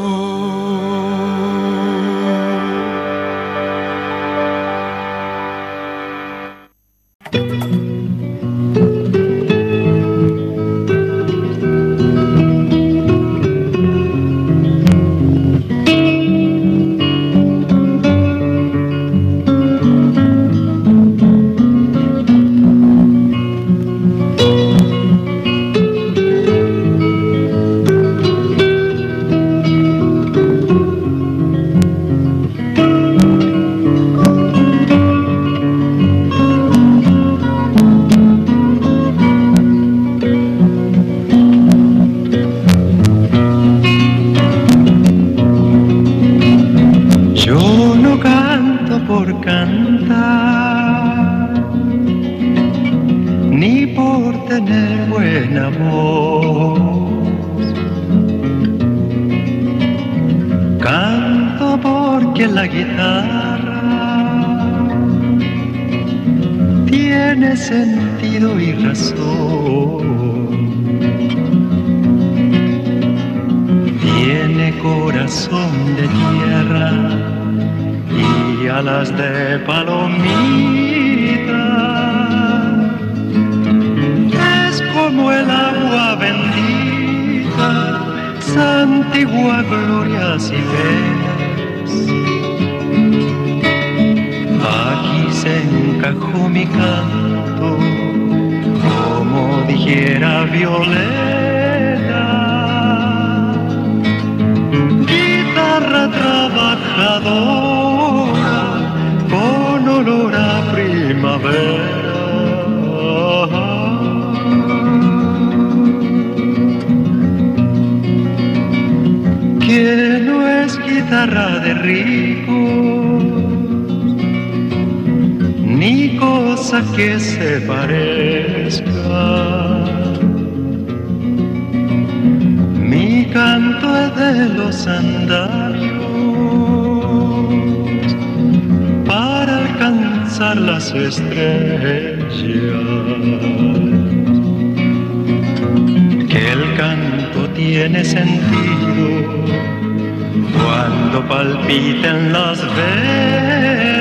Mi 132.79 133.25
canto 133.33 133.87
es 133.97 134.15
de 134.15 134.49
los 134.55 134.87
andarios 134.87 136.05
para 139.05 139.57
alcanzar 139.57 140.55
las 140.55 140.93
estrellas. 140.93 142.33
Que 146.29 146.51
el 146.53 146.75
canto 146.77 147.49
tiene 147.53 148.05
sentido 148.05 149.07
cuando 150.63 151.27
palpiten 151.27 152.31
las 152.31 152.59
venas 152.77 154.00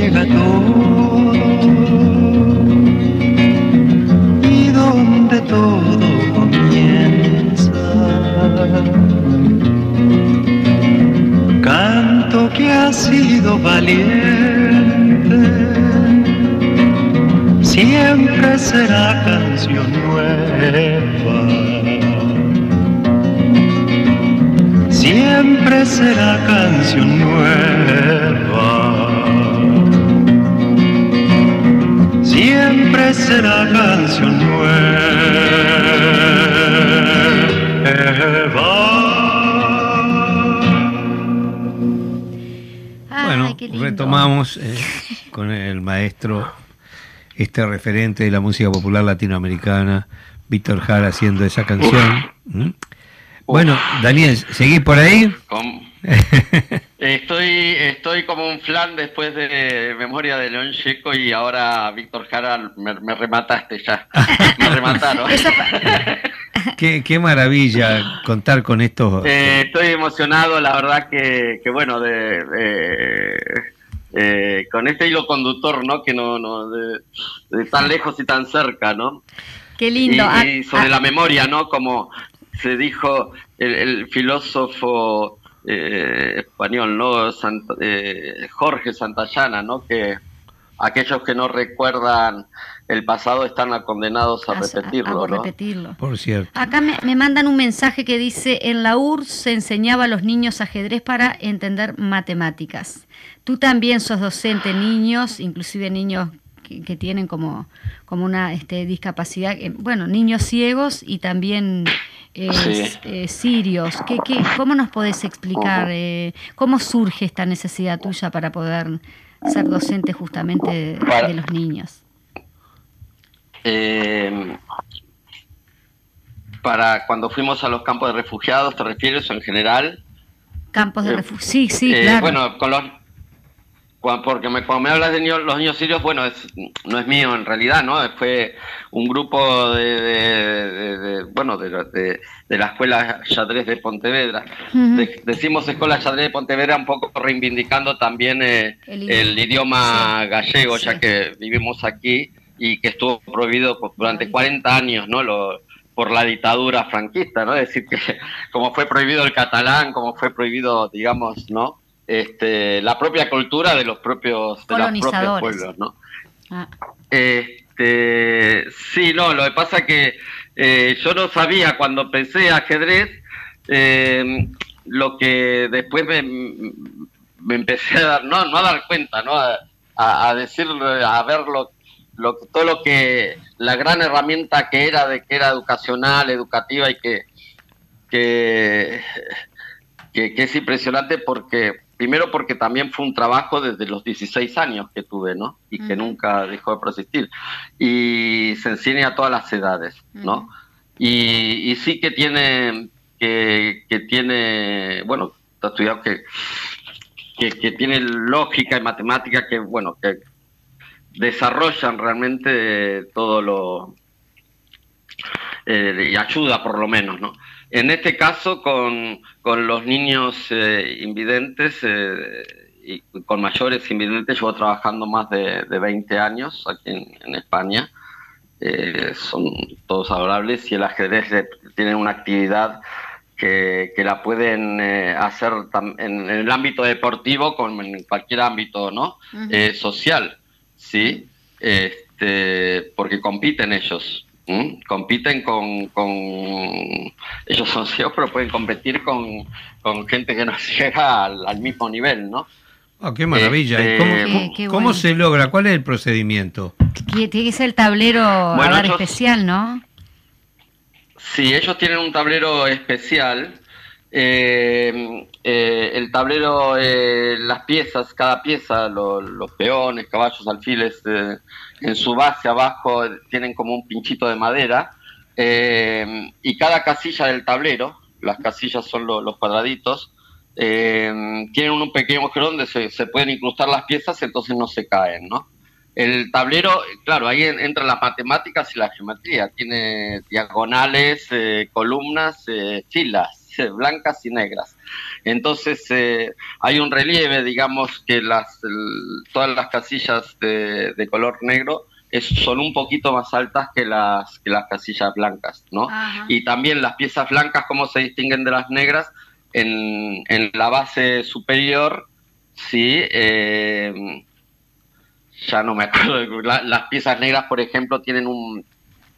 Llega 0.00 0.24
todo 0.24 1.32
y 4.42 4.68
donde 4.68 5.40
todo 5.42 6.00
comienza. 6.34 7.72
Canto 11.60 12.48
que 12.56 12.72
ha 12.72 12.92
sido 12.92 13.58
valiente, 13.58 15.38
siempre 17.62 18.58
será 18.58 19.22
canción 19.24 19.86
nueva. 20.06 21.40
siempre 24.90 25.84
será 25.84 26.38
canción 26.46 27.08
nueva. 27.18 28.29
Será 33.30 33.64
canción 33.72 34.38
nueva. 34.38 35.20
Bueno, 43.26 43.56
retomamos 43.74 44.56
eh, 44.56 44.76
con 45.30 45.52
el 45.52 45.80
maestro, 45.80 46.52
este 47.36 47.64
referente 47.64 48.24
de 48.24 48.32
la 48.32 48.40
música 48.40 48.70
popular 48.72 49.04
latinoamericana, 49.04 50.08
Víctor 50.48 50.80
Jara, 50.80 51.08
haciendo 51.08 51.44
esa 51.44 51.64
canción. 51.64 52.32
Bueno, 53.46 53.78
Daniel, 54.02 54.36
¿seguís 54.36 54.80
por 54.80 54.98
ahí? 54.98 55.32
Estoy, 56.98 57.48
estoy 57.78 58.24
como 58.24 58.46
un 58.48 58.60
flan 58.60 58.94
después 58.94 59.34
de 59.34 59.94
Memoria 59.98 60.36
de 60.36 60.50
León 60.50 60.72
Checo 60.72 61.14
y 61.14 61.32
ahora 61.32 61.90
Víctor 61.92 62.26
Jara 62.28 62.72
me, 62.76 62.94
me 63.00 63.14
remataste 63.14 63.82
ya. 63.82 64.06
Me 64.58 64.68
remataron. 64.68 65.30
Qué, 66.76 67.02
qué 67.02 67.18
maravilla 67.18 68.20
contar 68.26 68.62
con 68.62 68.80
estos. 68.82 69.24
Eh, 69.24 69.62
estoy 69.66 69.88
emocionado, 69.88 70.60
la 70.60 70.74
verdad 70.74 71.08
que, 71.08 71.60
que 71.64 71.70
bueno, 71.70 72.00
de, 72.00 72.44
de- 72.44 73.62
eh, 74.12 74.66
con 74.70 74.86
este 74.88 75.06
hilo 75.08 75.26
conductor, 75.26 75.86
¿no? 75.86 76.02
Que 76.02 76.12
no, 76.12 76.38
no 76.38 76.68
de, 76.68 76.98
de 77.50 77.64
tan 77.66 77.88
lejos 77.88 78.18
y 78.20 78.24
tan 78.24 78.44
cerca, 78.44 78.92
¿no? 78.92 79.22
Qué 79.78 79.90
lindo. 79.90 80.16
Y, 80.24 80.26
Ah, 80.28 80.44
y 80.44 80.62
sobre 80.64 80.84
ah, 80.84 80.88
la 80.90 81.00
memoria, 81.00 81.46
¿no? 81.46 81.68
Como 81.68 82.10
se 82.60 82.76
dijo 82.76 83.32
el, 83.56 83.74
el 83.74 84.08
filósofo 84.08 85.39
eh, 85.66 86.34
español, 86.38 86.96
¿no? 86.96 87.30
Sant- 87.32 87.76
eh, 87.80 88.48
Jorge 88.50 88.92
Santayana, 88.92 89.62
¿no? 89.62 89.84
Que 89.86 90.16
aquellos 90.78 91.22
que 91.22 91.34
no 91.34 91.46
recuerdan 91.48 92.46
el 92.88 93.04
pasado 93.04 93.44
están 93.44 93.70
condenados 93.82 94.48
a, 94.48 94.52
a- 94.52 94.60
repetirlo, 94.60 95.22
a- 95.22 95.24
a 95.26 95.28
¿no? 95.28 95.36
repetirlo. 95.42 95.94
Por 95.98 96.16
cierto. 96.18 96.50
Acá 96.54 96.80
me, 96.80 96.96
me 97.04 97.14
mandan 97.14 97.46
un 97.46 97.56
mensaje 97.56 98.04
que 98.04 98.18
dice, 98.18 98.58
en 98.62 98.82
la 98.82 98.96
URSS 98.96 99.28
se 99.28 99.52
enseñaba 99.52 100.04
a 100.04 100.08
los 100.08 100.22
niños 100.22 100.60
ajedrez 100.60 101.02
para 101.02 101.36
entender 101.40 101.98
matemáticas. 101.98 103.06
Tú 103.44 103.58
también 103.58 104.00
sos 104.00 104.20
docente, 104.20 104.72
niños, 104.74 105.38
inclusive 105.40 105.90
niños 105.90 106.30
que, 106.62 106.82
que 106.82 106.96
tienen 106.96 107.26
como, 107.26 107.66
como 108.06 108.24
una 108.24 108.52
este, 108.54 108.86
discapacidad, 108.86 109.52
eh, 109.52 109.72
bueno, 109.76 110.06
niños 110.06 110.42
ciegos 110.42 111.02
y 111.06 111.18
también 111.18 111.84
eh, 112.34 112.52
Sí. 112.52 112.98
eh, 113.04 113.28
sirios. 113.28 113.96
¿Qué, 114.06 114.18
qué, 114.24 114.42
¿Cómo 114.56 114.74
nos 114.74 114.88
podés 114.90 115.24
explicar 115.24 115.88
eh, 115.90 116.32
cómo 116.54 116.78
surge 116.78 117.24
esta 117.24 117.44
necesidad 117.46 118.00
tuya 118.00 118.30
para 118.30 118.52
poder 118.52 119.00
ser 119.46 119.68
docente 119.68 120.12
justamente 120.12 120.70
de, 120.70 120.98
Para- 121.04 121.28
de 121.28 121.34
los 121.34 121.50
niños? 121.50 122.02
Eh, 123.64 124.56
para 126.62 127.06
cuando 127.06 127.30
fuimos 127.30 127.64
a 127.64 127.68
los 127.68 127.82
campos 127.82 128.08
de 128.14 128.22
refugiados, 128.22 128.76
¿te 128.76 128.84
refieres 128.84 129.28
o 129.30 129.32
en 129.34 129.40
general? 129.40 130.02
Campos 130.72 131.04
de 131.04 131.14
refugiados, 131.16 131.44
sí, 131.50 131.68
sí, 131.68 131.92
claro. 132.02 132.20
Bueno, 132.20 132.58
con 132.58 132.70
los, 132.70 132.82
porque 134.00 134.48
me, 134.48 134.64
cuando 134.64 134.84
me 134.84 134.90
hablas 134.90 135.12
de 135.12 135.20
los 135.20 135.58
niños 135.58 135.76
sirios, 135.76 136.02
bueno, 136.02 136.24
es, 136.24 136.46
no 136.84 136.98
es 136.98 137.06
mío 137.06 137.34
en 137.34 137.44
realidad, 137.44 137.84
¿no? 137.84 137.98
Fue 138.16 138.56
un 138.90 139.06
grupo 139.06 139.74
de, 139.74 141.26
bueno, 141.34 141.58
de, 141.58 142.18
la 142.48 142.66
escuela 142.66 143.20
Yadrés 143.28 143.66
de 143.66 143.76
Pontevedra. 143.76 144.44
decimos 145.24 145.68
escuela 145.68 145.98
Yadrés 145.98 146.26
de 146.26 146.30
Pontevedra 146.30 146.76
un 146.76 146.86
poco 146.86 147.12
reivindicando 147.20 147.98
también 147.98 148.40
eh, 148.42 148.78
el, 148.86 149.38
idioma 149.38 150.24
gallego, 150.26 150.78
ya 150.78 150.98
que 150.98 151.32
vivimos 151.38 151.84
aquí 151.84 152.32
y 152.58 152.80
que 152.80 152.88
estuvo 152.88 153.20
prohibido 153.20 153.78
durante 153.96 154.30
40 154.30 154.76
años, 154.76 155.08
¿no? 155.08 155.22
Lo, 155.22 155.60
por 155.94 156.10
la 156.10 156.24
dictadura 156.24 156.84
franquista, 156.86 157.44
¿no? 157.44 157.54
Es 157.54 157.68
decir, 157.68 157.86
que 157.86 157.98
como 158.50 158.72
fue 158.72 158.86
prohibido 158.86 159.24
el 159.24 159.34
catalán, 159.34 159.92
como 159.92 160.14
fue 160.14 160.34
prohibido, 160.34 160.88
digamos, 160.88 161.50
¿no? 161.50 161.79
Este, 162.10 162.82
la 162.82 162.98
propia 162.98 163.30
cultura 163.30 163.76
de 163.76 163.84
los 163.84 164.00
propios, 164.00 164.66
de 164.66 164.78
los 164.78 164.90
propios 165.00 165.40
pueblos, 165.40 165.78
¿no? 165.78 165.94
Ah. 166.50 166.68
Este, 167.08 168.64
sí, 168.92 169.12
no, 169.14 169.32
lo 169.32 169.44
que 169.44 169.52
pasa 169.52 169.78
es 169.78 169.84
que 169.84 170.18
eh, 170.56 170.98
yo 171.00 171.14
no 171.14 171.28
sabía 171.28 171.76
cuando 171.76 172.10
pensé 172.10 172.50
ajedrez 172.50 173.22
eh, 173.68 174.48
lo 174.86 175.18
que 175.18 175.68
después 175.70 176.04
me, 176.04 176.20
me, 177.38 177.54
empecé 177.54 177.98
a 177.98 178.06
dar, 178.06 178.24
no, 178.24 178.44
no 178.44 178.56
a 178.56 178.62
dar 178.62 178.82
cuenta, 178.88 179.22
¿no? 179.22 179.36
A, 179.36 179.60
a, 179.94 180.34
decir, 180.34 180.66
a 180.66 181.22
ver 181.22 181.42
lo, 181.42 181.70
lo, 182.16 182.34
todo 182.52 182.64
lo 182.64 182.82
que, 182.82 183.38
la 183.58 183.76
gran 183.76 184.02
herramienta 184.02 184.68
que 184.68 184.88
era, 184.88 185.06
de 185.06 185.22
que 185.22 185.36
era 185.36 185.50
educacional, 185.50 186.28
educativa 186.28 186.90
y 186.90 186.98
que, 186.98 187.26
que, 188.10 189.00
que, 190.12 190.34
que 190.34 190.42
es 190.42 190.56
impresionante 190.56 191.18
porque 191.18 191.88
Primero 192.00 192.30
porque 192.30 192.54
también 192.54 192.90
fue 192.90 193.04
un 193.04 193.12
trabajo 193.12 193.60
desde 193.60 193.84
los 193.84 194.02
16 194.02 194.56
años 194.56 194.86
que 194.94 195.02
tuve, 195.02 195.34
¿no? 195.34 195.58
Y 195.68 195.86
que 195.86 195.94
nunca 195.96 196.46
dejó 196.46 196.72
de 196.72 196.80
persistir. 196.80 197.30
Y 197.78 198.54
se 198.56 198.70
enseña 198.70 199.08
a 199.08 199.14
todas 199.14 199.30
las 199.30 199.52
edades, 199.52 200.02
¿no? 200.14 200.48
y, 200.98 201.76
sí 201.76 202.00
que 202.00 202.10
tiene, 202.10 202.88
que, 203.18 203.84
tiene, 204.08 205.02
bueno, 205.02 205.34
he 205.62 205.66
estudiado 205.66 206.00
que, 206.00 206.22
que, 207.36 207.72
tiene 207.72 208.00
lógica 208.00 208.78
y 208.78 208.80
matemática 208.80 209.46
que, 209.46 209.58
bueno, 209.58 209.98
que 210.00 210.20
desarrollan 211.18 211.98
realmente 211.98 213.10
todo 213.12 213.42
lo, 213.42 213.94
eh, 215.66 216.08
y 216.12 216.16
ayuda 216.16 216.62
por 216.62 216.78
lo 216.78 216.88
menos, 216.88 217.20
¿no? 217.20 217.34
En 217.70 217.90
este 217.90 218.16
caso, 218.16 218.62
con, 218.62 219.22
con 219.42 219.66
los 219.66 219.84
niños 219.84 220.36
eh, 220.50 220.98
invidentes 221.00 221.78
eh, 221.82 222.44
y 222.82 223.00
con 223.22 223.40
mayores 223.40 223.88
invidentes, 223.90 224.40
llevo 224.40 224.54
trabajando 224.54 225.06
más 225.06 225.30
de, 225.30 225.62
de 225.62 225.78
20 225.78 226.18
años 226.18 226.66
aquí 226.68 226.90
en, 226.90 227.34
España. 227.34 227.90
Eh, 228.60 229.12
son 229.14 229.44
todos 229.86 230.10
adorables 230.10 230.70
y 230.70 230.74
el 230.74 230.82
ajedrez 230.82 231.48
tiene 231.76 231.94
una 231.94 232.10
actividad 232.10 232.80
que, 233.36 233.92
que 233.96 234.04
la 234.04 234.22
pueden 234.22 234.80
hacer 234.80 235.52
en, 235.98 236.28
el 236.28 236.50
ámbito 236.50 236.82
deportivo 236.82 237.56
como 237.56 237.80
en 237.80 238.02
cualquier 238.02 238.42
ámbito 238.42 238.90
no 238.90 239.16
social 239.72 240.36
sí 240.76 241.26
este, 241.58 242.92
porque 242.96 243.22
compiten 243.22 243.72
ellos 243.72 244.26
¿Mm? 244.50 244.80
Compiten 244.88 245.42
con, 245.42 245.86
con, 245.86 246.10
Ellos 247.46 247.68
son 247.68 247.86
ciegos, 247.86 248.12
pero 248.16 248.32
pueden 248.32 248.48
competir 248.48 249.04
con, 249.04 249.46
gente 250.08 250.34
que 250.34 250.44
no 250.44 250.52
llega 250.78 251.26
al, 251.26 251.60
mismo 251.60 251.88
nivel, 251.88 252.28
¿no? 252.28 252.48
Oh, 252.98 253.14
¡Qué 253.14 253.28
maravilla! 253.28 253.78
Este, 253.78 254.66
¿Cómo, 254.66 254.92
se 254.92 255.14
logra? 255.14 255.52
¿Cuál 255.52 255.66
es 255.68 255.74
el 255.74 255.84
procedimiento? 255.84 256.74
Tiene 257.12 257.30
que 257.30 257.52
ser 257.52 257.66
el 257.66 257.74
tablero 257.74 258.60
especial, 258.82 259.46
¿no? 259.46 259.80
Sí, 261.16 261.54
ellos 261.54 261.78
tienen 261.78 261.98
un 261.98 262.10
tablero 262.10 262.66
especial. 262.66 263.54
Eh, 264.10 265.28
eh, 265.44 265.90
el 265.94 266.10
tablero, 266.10 266.76
eh, 266.76 267.36
las 267.38 267.64
piezas, 267.64 268.12
cada 268.14 268.42
pieza, 268.42 268.88
los 268.88 269.52
peones, 269.52 270.08
caballos, 270.08 270.46
alfiles, 270.48 271.00
en 271.80 271.96
su 271.96 272.14
base 272.14 272.48
abajo 272.48 273.02
tienen 273.30 273.54
como 273.54 273.74
un 273.74 273.86
pinchito 273.86 274.28
de 274.28 274.36
madera 274.36 274.90
eh, 275.36 276.32
y 276.42 276.58
cada 276.58 276.82
casilla 276.82 277.26
del 277.26 277.44
tablero, 277.44 277.98
las 278.20 278.38
casillas 278.38 278.84
son 278.84 279.06
los 279.06 279.38
cuadraditos, 279.38 280.12
eh, 280.56 281.12
tienen 281.52 281.72
un 281.72 281.92
pequeño 281.92 282.20
agujero 282.20 282.46
donde 282.46 282.66
se, 282.66 283.06
pueden 283.06 283.30
incrustar 283.30 283.68
las 283.68 283.84
piezas, 283.84 284.20
entonces 284.22 284.56
no 284.56 284.66
se 284.66 284.86
caen, 284.86 285.28
¿no? 285.28 285.48
El 285.94 286.30
tablero, 286.30 286.82
claro, 287.04 287.26
ahí 287.26 287.42
entran 287.42 287.86
las 287.86 288.00
matemáticas 288.00 288.74
y 288.74 288.78
la 288.78 288.90
geometría, 288.90 289.48
tiene 289.48 290.20
diagonales, 290.28 291.26
eh, 291.30 291.68
columnas, 291.72 292.44
filas 292.90 293.40
blancas 293.68 294.24
y 294.24 294.30
negras. 294.30 294.76
Entonces 295.24 295.84
eh, 295.90 296.32
hay 296.60 296.80
un 296.80 296.90
relieve, 296.90 297.42
digamos 297.44 298.02
que 298.06 298.22
las 298.22 298.60
todas 299.32 299.50
las 299.50 299.68
casillas 299.68 300.36
de, 300.40 301.08
color 301.10 301.38
negro 301.42 301.86
es, 302.10 302.26
son 302.26 302.58
un 302.60 302.72
poquito 302.72 303.12
más 303.12 303.32
altas 303.34 303.68
que 303.74 303.84
las 303.84 304.38
que 304.40 304.50
las 304.50 304.66
casillas 304.68 305.12
blancas, 305.14 305.64
¿no? 305.70 305.88
Y 306.28 306.44
también 306.44 306.82
las 306.82 306.96
piezas 306.96 307.28
blancas, 307.28 307.64
cómo 307.68 307.86
se 307.86 308.00
distinguen 308.00 308.44
de 308.44 308.50
las 308.50 308.70
negras 308.70 309.10
en, 309.52 310.24
en 310.28 310.50
la 310.54 310.68
base 310.68 311.24
superior, 311.24 312.08
sí. 312.54 313.02
Eh, 313.10 314.24
ya 315.46 315.62
no 315.62 315.74
me 315.74 315.84
acuerdo. 315.84 316.42
las 316.42 316.82
piezas 316.88 317.18
negras, 317.20 317.44
por 317.44 317.60
ejemplo, 317.60 318.00
tienen 318.02 318.26
un, 318.26 318.64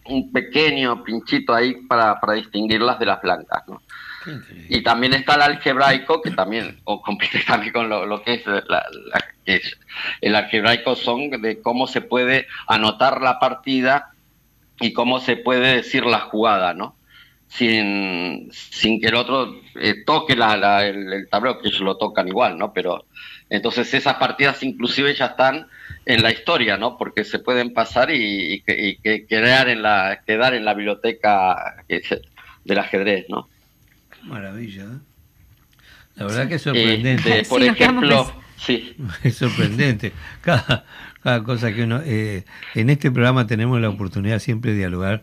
un 0.06 0.32
pequeño 0.32 1.02
pinchito 1.04 1.54
ahí 1.54 1.74
para, 1.86 2.18
para 2.20 2.34
distinguirlas 2.34 2.98
de 2.98 3.06
las 3.06 3.20
blancas, 3.22 3.62
¿no? 3.68 3.82
Y 4.68 4.82
también 4.82 5.14
está 5.14 5.34
el 5.34 5.42
algebraico, 5.42 6.22
que 6.22 6.30
también 6.30 6.80
compite 6.84 7.40
también 7.46 7.72
con 7.72 7.88
lo, 7.88 8.22
que, 8.22 8.42
es 9.44 9.76
el 10.20 10.34
algebraico 10.34 10.94
son 10.96 11.30
de 11.30 11.60
cómo 11.60 11.86
se 11.86 12.00
puede 12.00 12.46
anotar 12.66 13.20
la 13.20 13.38
partida 13.38 14.12
y 14.80 14.92
cómo 14.92 15.20
se 15.20 15.36
puede 15.36 15.76
decir 15.76 16.04
la 16.04 16.20
jugada, 16.20 16.74
¿no? 16.74 16.96
Sin, 17.48 18.48
sin 18.50 19.00
que 19.00 19.08
el 19.08 19.14
otro 19.14 19.54
eh, 19.74 20.04
toque 20.06 20.34
la, 20.34 20.86
el, 20.86 21.28
tablero, 21.30 21.60
que 21.60 21.68
ellos 21.68 21.82
lo 21.82 21.98
tocan 21.98 22.26
igual, 22.26 22.56
¿no? 22.56 22.72
Pero 22.72 23.04
entonces 23.50 23.92
esas 23.92 24.14
partidas 24.14 24.62
inclusive 24.62 25.14
ya 25.14 25.26
están 25.26 25.68
en 26.06 26.22
la 26.22 26.32
historia, 26.32 26.78
¿no? 26.78 26.96
Porque 26.96 27.24
se 27.24 27.38
pueden 27.38 27.74
pasar 27.74 28.10
y, 28.10 28.62
quedar, 29.28 29.68
en 29.68 29.82
la, 29.82 30.22
quedar 30.26 30.54
en 30.54 30.64
la 30.64 30.72
biblioteca 30.72 31.84
del 32.64 32.78
ajedrez, 32.78 33.26
¿no? 33.28 33.48
Maravilla. 34.24 34.84
¿eh? 34.84 34.98
La 36.16 36.26
verdad 36.26 36.48
que 36.48 36.54
es 36.56 36.62
sorprendente. 36.62 37.40
Este, 37.40 37.48
por 37.48 37.62
ejemplo, 37.62 38.32
sí. 38.56 38.96
Es 39.22 39.36
sorprendente. 39.36 40.12
Cada, 40.40 40.84
cada 41.22 41.42
cosa 41.42 41.72
que 41.72 41.84
uno... 41.84 42.00
Eh, 42.04 42.44
en 42.74 42.90
este 42.90 43.10
programa 43.10 43.46
tenemos 43.46 43.80
la 43.80 43.88
oportunidad 43.88 44.38
siempre 44.38 44.72
de 44.72 44.78
dialogar 44.78 45.22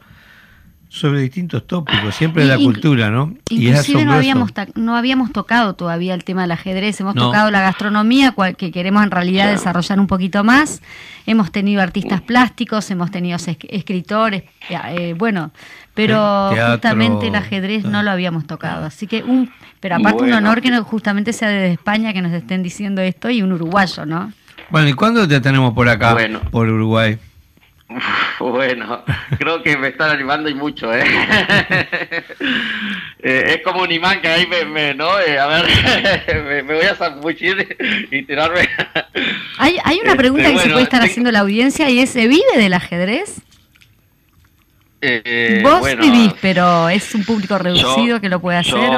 sobre 0.90 1.22
distintos 1.22 1.68
tópicos, 1.68 2.16
siempre 2.16 2.44
de 2.44 2.50
la 2.50 2.58
cultura, 2.58 3.12
¿no? 3.12 3.36
Inclusive 3.50 4.06
no 4.06 4.14
habíamos, 4.14 4.52
no 4.74 4.96
habíamos 4.96 5.32
tocado 5.32 5.76
todavía 5.76 6.16
el 6.16 6.24
tema 6.24 6.42
del 6.42 6.52
ajedrez, 6.52 7.00
hemos 7.00 7.14
tocado 7.14 7.52
la 7.52 7.62
gastronomía, 7.62 8.34
que 8.58 8.72
queremos 8.72 9.04
en 9.04 9.12
realidad 9.12 9.52
desarrollar 9.52 10.00
un 10.00 10.08
poquito 10.08 10.44
más, 10.44 10.82
hemos 11.28 11.52
tenido 11.52 11.84
artistas 11.84 12.22
plásticos, 12.22 12.90
hemos 12.90 13.12
tenido 13.12 13.38
escritores, 13.70 14.44
eh, 14.70 15.14
bueno, 15.16 15.52
pero 15.94 16.50
justamente 16.72 17.28
el 17.28 17.36
ajedrez 17.36 17.86
no 17.86 18.02
lo 18.02 18.10
habíamos 18.10 18.48
tocado, 18.48 18.86
así 18.86 19.06
que 19.06 19.22
un, 19.22 19.52
pero 19.80 19.96
aparte 19.96 20.24
un 20.24 20.34
honor 20.34 20.60
que 20.60 20.76
justamente 20.80 21.34
sea 21.34 21.50
desde 21.50 21.74
España 21.74 22.14
que 22.14 22.24
nos 22.24 22.34
estén 22.34 22.64
diciendo 22.64 23.02
esto 23.02 23.30
y 23.30 23.44
un 23.44 23.52
uruguayo, 23.52 24.08
¿no? 24.08 24.34
Bueno, 24.72 24.90
¿y 24.90 24.94
cuándo 24.94 25.28
te 25.28 25.40
tenemos 25.40 25.74
por 25.74 25.88
acá, 25.88 26.18
por 26.50 26.68
Uruguay? 26.68 27.20
Bueno, 28.40 29.04
creo 29.38 29.62
que 29.64 29.78
me 29.78 29.90
están 29.90 30.12
animando 30.12 30.50
y 30.50 30.54
mucho, 30.54 30.94
¿eh? 30.94 31.04
¿eh? 33.20 33.44
es 33.48 33.62
como 33.64 33.82
un 33.82 33.92
imán 33.92 34.22
que 34.22 34.28
ahí 34.28 34.48
me, 34.48 34.94
¿no? 34.94 35.20
Eh, 35.20 35.38
a 35.38 35.48
ver, 35.48 36.64
me, 36.66 36.76
voy 36.76 36.86
a 36.86 36.96
zambuchir 36.96 37.78
y 38.12 38.24
tirarme. 38.24 38.68
hay, 39.58 39.78
hay 39.84 40.00
una 40.00 40.16
pregunta 40.16 40.48
este, 40.48 40.56
que 40.56 40.64
se 40.64 40.70
puede 40.70 40.84
estar 40.84 41.02
haciendo 41.02 41.32
la 41.32 41.40
audiencia 41.40 41.90
y 41.90 42.00
es, 42.00 42.10
¿se 42.10 42.28
vive 42.28 42.58
del 42.58 42.74
ajedrez? 42.74 43.42
Eh, 45.02 45.62
Vos 45.64 45.82
vivís, 45.98 46.34
pero 46.42 46.90
¿es 46.90 47.16
un 47.16 47.24
público 47.24 47.58
reducido 47.58 48.20
que 48.20 48.30
lo 48.30 48.40
puede 48.40 48.58
hacer? 48.58 48.90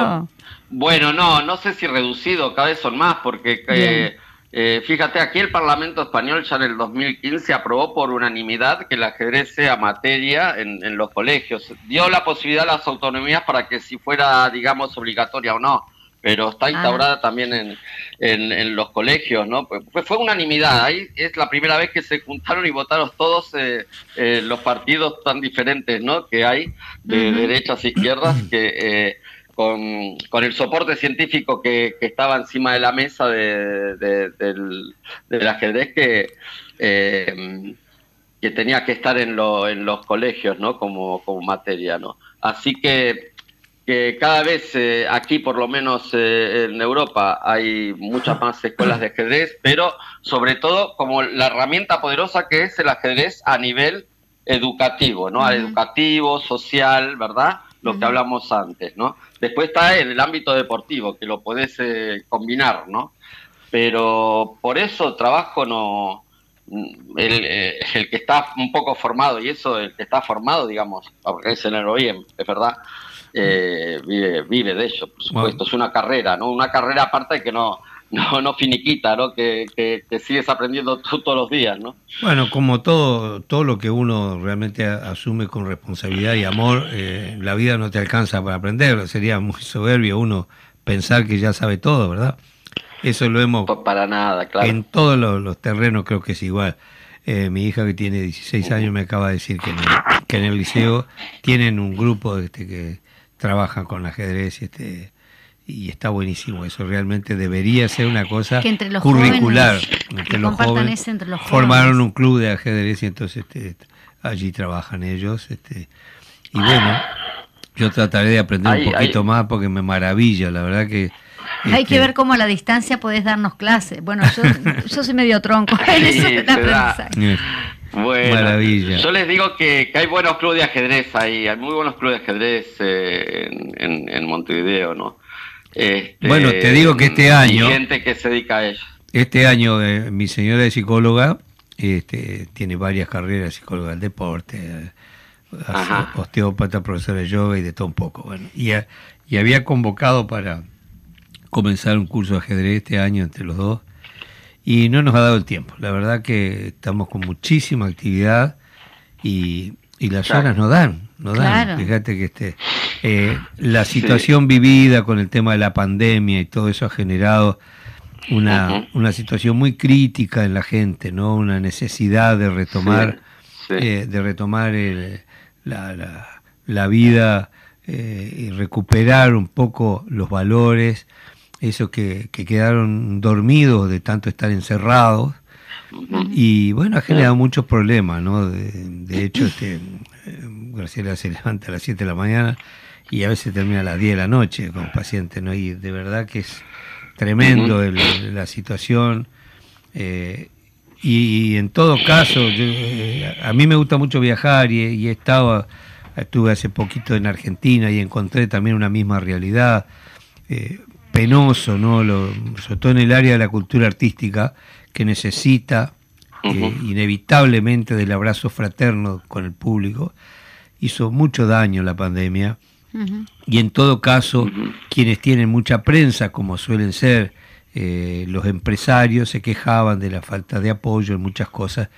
Bueno, 0.68 1.12
no, 1.12 1.42
no 1.42 1.56
sé 1.58 1.74
si 1.74 1.86
reducido, 1.86 2.54
cada 2.54 2.68
vez 2.68 2.80
son 2.80 2.96
más, 2.96 3.16
porque 3.22 4.16
Eh, 4.54 4.82
fíjate, 4.86 5.18
aquí 5.18 5.38
el 5.38 5.50
Parlamento 5.50 6.02
Español 6.02 6.44
ya 6.44 6.56
en 6.56 6.62
el 6.62 6.76
2015 6.76 7.54
aprobó 7.54 7.94
por 7.94 8.10
unanimidad 8.10 8.86
que 8.86 8.96
el 8.96 9.02
ajedrez 9.02 9.54
sea 9.54 9.76
materia 9.76 10.54
en, 10.58 10.84
en, 10.84 10.96
los 10.98 11.10
colegios. 11.10 11.72
Dio 11.86 12.10
la 12.10 12.22
posibilidad 12.22 12.68
a 12.68 12.76
las 12.76 12.86
autonomías 12.86 13.44
para 13.44 13.66
que 13.66 13.80
si 13.80 13.96
fuera, 13.96 14.48
digamos, 14.50 14.96
obligatoria 14.98 15.54
o 15.54 15.58
no 15.58 15.86
pero 16.22 16.50
está 16.50 16.66
ah. 16.66 16.70
instaurada 16.70 17.20
también 17.20 17.52
en, 17.52 17.76
en, 18.20 18.76
los 18.76 18.90
colegios, 18.90 19.46
¿no? 19.46 19.66
Pues, 19.66 19.82
pues, 19.92 20.06
fue 20.06 20.16
unanimidad, 20.16 20.84
ahí 20.84 21.08
es 21.16 21.36
la 21.36 21.50
primera 21.50 21.76
vez 21.76 21.90
que 21.90 22.00
se 22.00 22.20
juntaron 22.20 22.64
y 22.64 22.70
votaron 22.70 23.10
todos 23.18 23.52
eh, 23.54 23.86
eh, 24.16 24.40
los 24.42 24.60
partidos 24.60 25.22
tan 25.24 25.40
diferentes, 25.40 26.00
¿no? 26.00 26.28
Que 26.28 26.44
hay 26.44 26.72
de 27.02 27.32
derechas 27.32 27.84
e 27.84 27.88
izquierdas, 27.88 28.40
que 28.48 28.72
eh, 28.74 29.20
con, 29.54 30.16
con, 30.30 30.44
el 30.44 30.52
soporte 30.52 30.96
científico 30.96 31.60
que, 31.62 31.96
que, 32.00 32.06
estaba 32.06 32.36
encima 32.36 32.72
de 32.74 32.80
la 32.80 32.92
mesa 32.92 33.28
de, 33.28 33.96
del, 33.96 34.94
del, 35.28 35.48
ajedrez 35.48 35.92
que 35.94 36.26
que 38.42 38.50
tenía 38.50 38.84
que 38.84 38.90
estar 38.90 39.16
en, 39.18 39.36
lo, 39.36 39.68
en 39.68 39.84
los 39.84 40.04
colegios, 40.04 40.58
¿no? 40.58 40.76
Como, 40.76 41.22
como 41.24 41.40
materia, 41.42 41.96
¿no? 41.96 42.18
Así 42.40 42.74
que 42.74 43.30
que 43.86 44.16
cada 44.20 44.44
vez 44.44 44.74
eh, 44.76 45.06
aquí, 45.10 45.40
por 45.40 45.56
lo 45.56 45.66
menos 45.66 46.10
eh, 46.12 46.68
en 46.70 46.80
Europa, 46.80 47.40
hay 47.42 47.92
muchas 47.94 48.40
más 48.40 48.64
escuelas 48.64 49.00
de 49.00 49.06
ajedrez, 49.06 49.58
pero 49.60 49.92
sobre 50.20 50.54
todo 50.54 50.94
como 50.96 51.22
la 51.22 51.46
herramienta 51.46 52.00
poderosa 52.00 52.46
que 52.48 52.62
es 52.62 52.78
el 52.78 52.88
ajedrez 52.88 53.42
a 53.44 53.58
nivel 53.58 54.06
educativo, 54.44 55.30
¿no? 55.30 55.48
Educativo, 55.50 56.40
social, 56.40 57.16
¿verdad? 57.16 57.60
Lo 57.82 57.98
que 57.98 58.04
hablamos 58.04 58.52
antes, 58.52 58.96
¿no? 58.96 59.16
Después 59.42 59.70
está 59.70 59.98
en 59.98 60.12
el 60.12 60.20
ámbito 60.20 60.54
deportivo, 60.54 61.18
que 61.18 61.26
lo 61.26 61.40
podés 61.42 61.74
eh, 61.80 62.22
combinar, 62.28 62.84
¿no? 62.86 63.14
Pero 63.72 64.56
por 64.60 64.78
eso 64.78 65.16
trabajo 65.16 65.66
no... 65.66 66.22
El, 67.16 67.44
el, 67.44 68.08
que 68.08 68.16
está 68.16 68.52
un 68.56 68.70
poco 68.70 68.94
formado, 68.94 69.40
y 69.40 69.48
eso, 69.48 69.80
el 69.80 69.96
que 69.96 70.04
está 70.04 70.22
formado, 70.22 70.68
digamos, 70.68 71.12
porque 71.20 71.50
es 71.50 71.64
en 71.64 71.74
el 71.74 71.88
OIM, 71.88 72.24
es 72.38 72.46
verdad, 72.46 72.76
eh, 73.34 74.00
vive, 74.06 74.42
vive 74.42 74.74
de 74.74 74.86
eso, 74.86 75.08
por 75.08 75.22
supuesto. 75.24 75.64
Es 75.64 75.72
una 75.72 75.90
carrera, 75.90 76.36
¿no? 76.36 76.48
Una 76.48 76.70
carrera 76.70 77.02
aparte 77.02 77.42
que 77.42 77.50
no, 77.50 77.80
no, 78.12 78.42
no 78.42 78.54
finiquita, 78.54 79.16
¿no? 79.16 79.32
Que, 79.32 79.66
que, 79.74 80.18
sigues 80.18 80.48
aprendiendo 80.48 80.98
tú 80.98 81.22
todos 81.22 81.36
los 81.36 81.50
días, 81.50 81.78
¿no? 81.80 81.96
Bueno, 82.20 82.50
como 82.50 82.82
todo, 82.82 83.40
todo 83.40 83.64
lo 83.64 83.78
que 83.78 83.90
uno 83.90 84.38
realmente 84.38 84.84
asume 84.84 85.48
con 85.48 85.66
responsabilidad 85.66 86.34
y 86.34 86.44
amor, 86.44 86.88
eh, 86.92 87.38
la 87.40 87.54
vida 87.54 87.78
no 87.78 87.90
te 87.90 87.98
alcanza 87.98 88.44
para 88.44 88.56
aprender. 88.56 89.08
Sería 89.08 89.40
muy 89.40 89.60
soberbio 89.60 90.18
uno 90.18 90.46
pensar 90.84 91.26
que 91.26 91.38
ya 91.38 91.54
sabe 91.54 91.78
todo, 91.78 92.10
¿verdad? 92.10 92.36
Eso 93.02 93.28
lo 93.30 93.40
hemos... 93.40 93.64
Para 93.82 94.06
nada, 94.06 94.46
claro. 94.46 94.68
En 94.68 94.84
todos 94.84 95.18
los, 95.18 95.58
terrenos 95.58 96.04
creo 96.04 96.20
que 96.20 96.32
es 96.32 96.42
igual. 96.42 96.76
Eh, 97.24 97.48
mi 97.48 97.64
hija 97.64 97.86
que 97.86 97.94
tiene 97.94 98.20
16 98.20 98.70
años 98.72 98.92
me 98.92 99.00
acaba 99.00 99.28
de 99.28 99.34
decir 99.34 99.58
que 99.58 99.70
en 99.70 99.78
el, 99.78 99.84
que 100.26 100.36
en 100.36 100.44
el 100.44 100.58
liceo 100.58 101.06
tienen 101.40 101.80
un 101.80 101.96
grupo 101.96 102.36
este, 102.36 102.66
que 102.66 103.00
trabajan 103.38 103.86
con 103.86 104.04
ajedrez 104.04 104.60
y 104.60 104.64
este 104.66 105.11
y 105.72 105.88
está 105.88 106.10
buenísimo 106.10 106.64
eso 106.64 106.84
realmente 106.84 107.36
debería 107.36 107.88
ser 107.88 108.06
una 108.06 108.28
cosa 108.28 108.62
curricular 109.00 109.80
entre 110.10 110.38
los 110.38 110.54
jóvenes, 110.54 111.04
formaron 111.46 112.00
un 112.00 112.10
club 112.10 112.38
de 112.38 112.52
ajedrez 112.52 113.02
y 113.02 113.06
entonces 113.06 113.44
este, 113.48 113.76
allí 114.22 114.52
trabajan 114.52 115.02
ellos 115.02 115.50
este 115.50 115.88
y 116.52 116.58
bueno 116.58 117.00
yo 117.74 117.90
trataré 117.90 118.30
de 118.30 118.38
aprender 118.38 118.86
un 118.86 118.92
poquito 118.92 119.24
más 119.24 119.46
porque 119.46 119.68
me 119.68 119.82
maravilla 119.82 120.50
la 120.50 120.62
verdad 120.62 120.86
que 120.86 121.10
hay 121.64 121.84
que 121.84 121.94
este, 121.94 121.98
ver 121.98 122.14
cómo 122.14 122.32
a 122.32 122.36
la 122.36 122.46
distancia 122.46 122.98
podés 122.98 123.24
darnos 123.24 123.54
clases. 123.54 124.02
Bueno, 124.02 124.24
yo, 124.36 124.42
yo 124.86 125.04
soy 125.04 125.14
medio 125.14 125.40
tronco 125.40 125.76
en 125.86 126.06
eso 126.06 126.28
de 126.28 127.38
bueno, 127.92 128.34
Maravilla. 128.34 128.96
Yo 128.96 129.10
les 129.10 129.28
digo 129.28 129.54
que, 129.56 129.92
hay 129.94 130.06
buenos 130.06 130.38
clubes 130.38 130.58
de 130.58 130.64
ajedrez 130.64 131.14
ahí, 131.14 131.46
hay 131.46 131.56
muy 131.56 131.74
buenos 131.74 131.96
clubes 131.96 132.18
de 132.18 132.22
ajedrez 132.22 132.76
eh, 132.80 133.50
en, 133.76 134.26
Montevideo, 134.26 134.94
¿no? 134.94 135.18
Este, 135.74 136.16
bueno, 136.26 136.50
te 136.50 136.72
digo 136.72 136.96
que 136.96 137.06
este 137.06 137.32
año... 137.32 137.68
gente 137.68 138.02
que 138.02 138.14
se 138.14 138.28
dedica 138.28 138.58
a 138.58 138.68
ello. 138.68 138.80
Este 139.12 139.46
año 139.46 139.82
eh, 139.82 140.10
mi 140.10 140.26
señora 140.28 140.64
es 140.64 140.74
psicóloga, 140.74 141.38
este, 141.76 142.48
tiene 142.52 142.76
varias 142.76 143.08
carreras, 143.08 143.54
psicóloga 143.54 143.90
del 143.90 144.00
deporte, 144.00 144.58
eh, 144.58 144.90
osteópata, 146.14 146.82
profesora 146.82 147.20
de 147.20 147.28
yoga 147.28 147.58
y 147.58 147.62
de 147.62 147.72
todo 147.72 147.88
un 147.88 147.94
poco. 147.94 148.22
Bueno, 148.22 148.48
y, 148.54 148.70
y 149.28 149.36
había 149.36 149.64
convocado 149.64 150.26
para 150.26 150.62
comenzar 151.50 151.98
un 151.98 152.06
curso 152.06 152.34
de 152.34 152.38
ajedrez 152.38 152.78
este 152.78 152.98
año 152.98 153.22
entre 153.22 153.44
los 153.44 153.56
dos 153.56 153.80
y 154.64 154.88
no 154.88 155.02
nos 155.02 155.14
ha 155.14 155.20
dado 155.20 155.36
el 155.36 155.44
tiempo. 155.44 155.74
La 155.78 155.90
verdad 155.90 156.22
que 156.22 156.68
estamos 156.68 157.08
con 157.08 157.20
muchísima 157.22 157.86
actividad 157.86 158.56
y, 159.22 159.74
y 160.02 160.10
las 160.10 160.32
horas 160.32 160.56
no 160.56 160.66
dan, 160.66 161.08
no 161.18 161.32
dan. 161.32 161.78
Fíjate 161.78 162.16
que 162.16 162.24
este, 162.24 162.56
eh, 163.04 163.38
la 163.56 163.84
situación 163.84 164.48
vivida 164.48 165.04
con 165.04 165.20
el 165.20 165.28
tema 165.28 165.52
de 165.52 165.58
la 165.58 165.72
pandemia 165.72 166.40
y 166.40 166.44
todo 166.44 166.68
eso 166.68 166.86
ha 166.86 166.90
generado 166.90 167.60
una, 168.28 168.88
una 168.94 169.12
situación 169.12 169.56
muy 169.56 169.76
crítica 169.76 170.44
en 170.44 170.54
la 170.54 170.64
gente, 170.64 171.12
¿no? 171.12 171.36
Una 171.36 171.60
necesidad 171.60 172.36
de 172.36 172.50
retomar, 172.50 173.20
eh, 173.68 174.08
de 174.10 174.22
retomar 174.22 174.72
la, 175.62 175.94
la, 175.94 176.42
la, 176.66 176.86
vida 176.88 177.52
eh, 177.86 178.34
y 178.36 178.50
recuperar 178.50 179.36
un 179.36 179.46
poco 179.46 180.04
los 180.08 180.28
valores 180.28 181.06
esos 181.60 181.90
que, 181.90 182.28
quedaron 182.32 183.20
dormidos 183.20 183.88
de 183.88 184.00
tanto 184.00 184.28
estar 184.28 184.50
encerrados. 184.50 185.32
Y 186.30 186.72
bueno, 186.72 186.98
ha 186.98 187.00
generado 187.00 187.36
muchos 187.36 187.64
problemas, 187.64 188.22
¿no? 188.22 188.48
De, 188.48 189.24
hecho, 189.24 189.46
este, 189.46 189.74
eh, 189.74 189.80
Graciela 190.74 191.16
se 191.16 191.30
levanta 191.30 191.68
a 191.68 191.72
las 191.72 191.82
7 191.82 192.04
de 192.04 192.08
la 192.08 192.14
mañana 192.14 192.56
y 193.10 193.24
a 193.24 193.28
veces 193.28 193.52
termina 193.52 193.80
a 193.80 193.84
las 193.84 193.98
10 193.98 194.12
de 194.12 194.16
la 194.16 194.28
noche 194.28 194.70
con 194.70 194.90
pacientes, 194.92 195.42
¿no? 195.42 195.52
Y 195.54 195.74
de 195.74 195.92
verdad 195.92 196.26
que 196.26 196.40
es 196.40 196.62
tremendo 197.16 197.82
la 197.82 198.46
situación. 198.46 199.28
Eh, 199.94 200.48
y, 201.02 201.56
en 201.56 201.68
todo 201.68 201.98
caso, 202.06 202.40
eh, 202.42 203.36
a 203.42 203.52
mí 203.52 203.66
me 203.66 203.74
gusta 203.74 203.98
mucho 203.98 204.20
viajar 204.20 204.70
y, 204.70 205.08
he 205.08 205.10
estado, 205.10 205.66
estuve 206.16 206.52
hace 206.52 206.68
poquito 206.68 207.14
en 207.14 207.26
Argentina 207.26 207.90
y 207.90 207.98
encontré 207.98 208.46
también 208.46 208.76
una 208.76 208.88
misma 208.88 209.20
realidad 209.20 209.86
penoso, 211.12 211.78
¿no? 211.78 212.02
Lo, 212.02 212.32
sobre 212.60 212.76
todo 212.76 212.92
en 212.92 212.98
el 212.98 213.12
área 213.12 213.32
de 213.32 213.38
la 213.38 213.48
cultura 213.48 213.86
artística, 213.86 214.54
que 214.92 215.04
necesita 215.04 215.94
eh, 216.42 216.74
inevitablemente 216.82 217.94
del 217.94 218.12
abrazo 218.12 218.50
fraterno 218.50 219.22
con 219.28 219.44
el 219.44 219.52
público. 219.52 220.12
Hizo 220.80 221.10
mucho 221.10 221.46
daño 221.46 221.82
la 221.82 221.96
pandemia. 221.96 222.58
Y 223.46 223.58
en 223.58 223.70
todo 223.70 224.02
caso, 224.02 224.50
quienes 224.90 225.18
tienen 225.18 225.48
mucha 225.48 225.82
prensa, 225.82 226.30
como 226.30 226.58
suelen 226.58 226.92
ser 226.92 227.32
eh, 227.74 228.26
los 228.28 228.44
empresarios, 228.44 229.30
se 229.30 229.40
quejaban 229.40 229.98
de 229.98 230.10
la 230.10 230.20
falta 230.20 230.60
de 230.60 230.68
apoyo 230.68 231.14
en 231.14 231.22
muchas 231.22 231.48
cosas, 231.48 231.88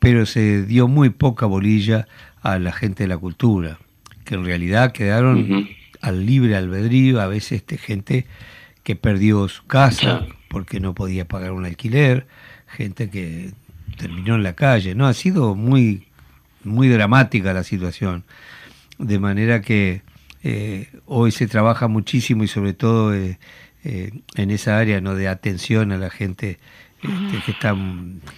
pero 0.00 0.26
se 0.26 0.64
dio 0.66 0.88
muy 0.88 1.10
poca 1.10 1.46
bolilla 1.46 2.08
a 2.42 2.58
la 2.58 2.72
gente 2.72 3.04
de 3.04 3.08
la 3.08 3.18
cultura, 3.18 3.78
que 4.24 4.34
en 4.34 4.44
realidad 4.44 4.90
quedaron 4.90 5.68
al 6.00 6.26
libre 6.26 6.56
albedrío, 6.56 7.20
a 7.20 7.28
veces 7.28 7.52
este, 7.52 7.78
gente 7.78 8.26
que 8.82 8.96
perdió 8.96 9.46
su 9.46 9.64
casa 9.66 10.26
porque 10.50 10.80
no 10.80 10.94
podía 10.94 11.28
pagar 11.28 11.52
un 11.52 11.64
alquiler, 11.64 12.26
gente 12.66 13.08
que 13.08 13.52
terminó 13.96 14.34
en 14.34 14.42
la 14.42 14.54
calle, 14.54 14.96
¿no? 14.96 15.06
Ha 15.06 15.14
sido 15.14 15.54
muy, 15.54 16.08
muy 16.64 16.88
dramática 16.88 17.54
la 17.54 17.62
situación, 17.62 18.24
de 18.98 19.20
manera 19.20 19.62
que 19.62 20.02
eh, 20.42 20.88
hoy 21.06 21.30
se 21.30 21.46
trabaja 21.46 21.86
muchísimo 21.86 22.42
y 22.42 22.48
sobre 22.48 22.72
todo 22.72 23.14
eh, 23.14 23.38
eh, 23.84 24.10
en 24.34 24.50
esa 24.50 24.76
área 24.76 25.00
¿no? 25.00 25.14
de 25.14 25.28
atención 25.28 25.92
a 25.92 25.98
la 25.98 26.10
gente 26.10 26.58
este, 27.00 27.42
que 27.46 27.52
está 27.52 27.74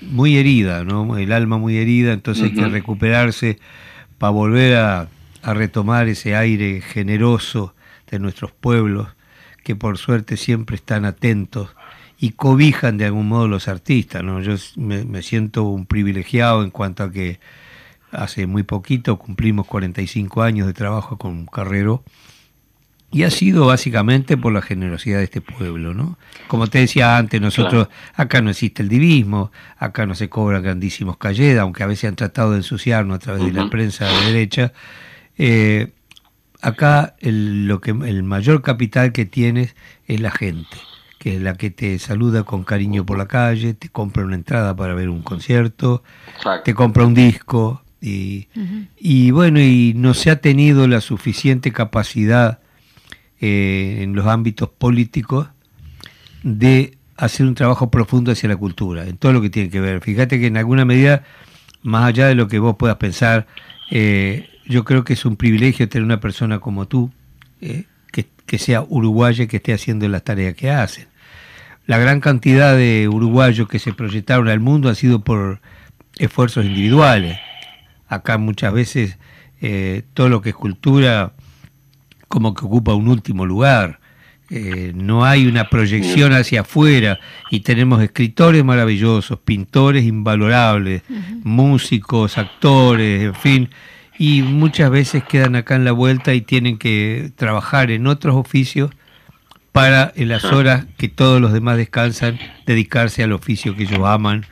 muy 0.03 0.37
herida, 0.37 0.85
¿no? 0.85 1.17
el 1.17 1.33
alma 1.33 1.57
muy 1.57 1.79
herida, 1.79 2.13
entonces 2.13 2.45
hay 2.45 2.55
que 2.55 2.69
recuperarse 2.69 3.59
para 4.19 4.33
volver 4.33 4.77
a, 4.77 5.09
a 5.43 5.55
retomar 5.55 6.09
ese 6.09 6.37
aire 6.37 6.83
generoso 6.83 7.75
de 8.11 8.19
nuestros 8.19 8.53
pueblos 8.53 9.09
que 9.65 9.75
por 9.77 9.97
suerte 9.97 10.37
siempre 10.37 10.77
están 10.77 11.07
atentos 11.07 11.75
y 12.23 12.31
cobijan 12.31 12.99
de 12.99 13.07
algún 13.07 13.27
modo 13.27 13.49
los 13.49 13.67
artistas. 13.67 14.23
¿no? 14.23 14.41
Yo 14.41 14.55
me, 14.77 15.23
siento 15.23 15.65
un 15.65 15.87
privilegiado 15.87 16.63
en 16.63 16.71
cuanto 16.71 17.03
a 17.03 17.11
que 17.11 17.41
hace 18.13 18.47
muy 18.47 18.63
poquito 18.63 19.19
cumplimos 19.19 19.67
45 19.67 20.41
años 20.45 20.69
de 20.69 20.73
trabajo 20.73 21.19
con 21.19 21.47
Carrero 21.47 22.05
y 23.11 23.25
ha 23.25 23.31
sido 23.31 23.67
básicamente 23.67 24.37
por 24.37 24.53
la 24.53 24.63
generosidad 24.63 25.19
de 25.19 25.25
este 25.25 25.41
pueblo, 25.41 25.95
¿no? 25.95 26.17
Como 26.47 26.69
te 26.69 26.79
decía 26.79 27.19
antes, 27.19 27.41
nosotros 27.41 27.89
acá 28.15 28.41
no 28.41 28.51
existe 28.51 28.85
el 28.85 28.89
divismo, 28.89 29.51
acá 29.77 30.07
no 30.07 30.15
se 30.15 30.29
cobran 30.29 30.63
grandísimos 30.63 31.17
calledas, 31.17 31.63
aunque 31.63 31.83
a 31.83 31.87
veces 31.87 32.09
han 32.09 32.15
tratado 32.15 32.53
de 32.53 32.59
ensuciarnos 32.59 33.17
a 33.17 33.19
través 33.19 33.45
de 33.45 33.53
la 33.53 33.69
prensa 33.69 34.07
de 34.07 34.27
derecha. 34.27 34.73
Eh, 35.39 35.91
acá 36.61 37.17
el, 37.19 37.67
lo 37.67 37.81
que, 37.81 37.91
el 37.91 38.23
mayor 38.23 38.63
capital 38.63 39.11
que 39.11 39.25
tienes 39.25 39.75
es 40.07 40.21
la 40.21 40.31
gente, 40.31 40.77
que 41.23 41.37
es 41.37 41.41
la 41.41 41.55
que 41.55 41.71
te 41.71 42.01
saluda 42.01 42.43
con 42.43 42.65
cariño 42.65 43.07
por 43.07 43.17
la 43.17 43.29
calle, 43.29 43.75
te 43.75 43.89
compra 43.89 44.25
una 44.25 44.35
entrada 44.35 44.75
para 44.75 44.93
ver 44.93 45.09
un 45.09 45.23
concierto, 45.23 46.03
te 46.65 46.75
compra 46.75 47.07
un 47.07 47.15
disco 47.15 47.85
y, 48.01 48.49
y, 48.99 49.31
bueno, 49.31 49.61
y 49.61 49.93
no 49.95 50.15
se 50.15 50.33
ha 50.33 50.41
tenido 50.41 50.89
la 50.89 51.01
suficiente 51.01 51.71
capacidad 51.71 52.59
eh, 53.41 54.01
en 54.01 54.17
los 54.17 54.27
ámbitos 54.27 54.69
políticos 54.71 55.47
de 56.43 56.99
hacer 57.17 57.47
un 57.47 57.55
trabajo 57.55 57.89
profundo 57.89 58.33
hacia 58.33 58.49
la 58.49 58.57
cultura, 58.57 59.07
en 59.07 59.17
todo 59.17 59.33
lo 59.33 59.41
que 59.41 59.49
tiene 59.49 59.71
que 59.71 59.81
ver. 59.81 60.01
Fíjate 60.01 60.41
que 60.41 60.49
en 60.49 60.57
alguna 60.57 60.85
medida, 60.85 61.23
más 61.83 62.07
allá 62.07 62.27
de 62.27 62.35
lo 62.35 62.49
que 62.49 62.59
vos 62.59 62.75
puedas 62.77 62.97
pensar, 62.97 63.47
eh, 63.93 64.49
yo 64.67 64.83
creo 64.83 65.05
que 65.05 65.13
es 65.13 65.25
un 65.25 65.37
privilegio 65.37 65.89
tener 65.89 66.05
una 66.05 66.19
persona 66.19 66.59
como 66.59 66.89
tú, 66.89 67.13
eh, 67.61 67.85
que, 68.11 68.27
que, 68.45 68.59
sea 68.59 68.83
uruguaya, 68.83 69.47
que 69.47 69.59
esté 69.59 69.73
haciendo 69.73 70.09
las 70.09 70.25
tareas 70.25 70.57
que 70.57 70.73
hacen 70.73 71.12
la 71.87 71.99
gran 71.99 72.21
cantidad 72.21 72.77
de 72.77 73.09
uruguayos 73.09 73.69
que 73.69 73.79
se 73.79 73.93
proyectaron 73.93 74.49
al 74.49 74.61
mundo 74.61 74.89
ha 74.89 74.95
sido 74.95 75.21
por 75.21 75.61
esfuerzos 76.19 76.65
individuales. 76.65 77.39
Acá 78.09 78.39
muchas 78.39 78.73
veces 78.73 79.19
eh, 79.61 80.03
todo 80.15 80.29
lo 80.29 80.43
que 80.43 80.51
es 80.51 80.55
cultura 80.55 81.33
como 82.29 82.55
que 82.55 82.65
ocupa 82.65 82.95
un 82.95 83.09
último 83.09 83.47
lugar. 83.47 84.01
Eh, 84.51 84.93
no 84.95 85.25
hay 85.25 85.47
una 85.47 85.71
proyección 85.71 86.33
hacia 86.35 86.61
afuera 86.61 87.19
y 87.51 87.61
tenemos 87.61 88.03
escritores 88.03 88.63
maravillosos, 88.65 89.39
pintores 89.41 90.05
invalorables, 90.05 91.03
músicos, 91.43 92.37
actores, 92.37 93.23
en 93.23 93.35
fin, 93.35 93.71
y 94.19 94.43
muchas 94.43 94.91
veces 94.91 95.25
quedan 95.25 95.57
acá 95.57 95.75
en 95.75 95.85
la 95.85 95.93
vuelta 95.93 96.35
y 96.35 96.43
tienen 96.43 96.77
que 96.77 97.33
trabajar 97.35 97.91
en 97.91 98.07
otros 98.07 98.37
oficios 98.37 98.91
para 99.73 100.13
en 100.15 100.29
las 100.29 100.45
horas 100.45 100.87
que 100.99 101.09
todos 101.09 101.41
los 101.41 101.53
demás 101.53 101.79
descansan 101.79 102.39
dedicarse 102.67 103.23
al 103.23 103.33
oficio 103.33 103.75
que 103.75 103.85
ellos 103.85 104.01
aman 104.05 104.45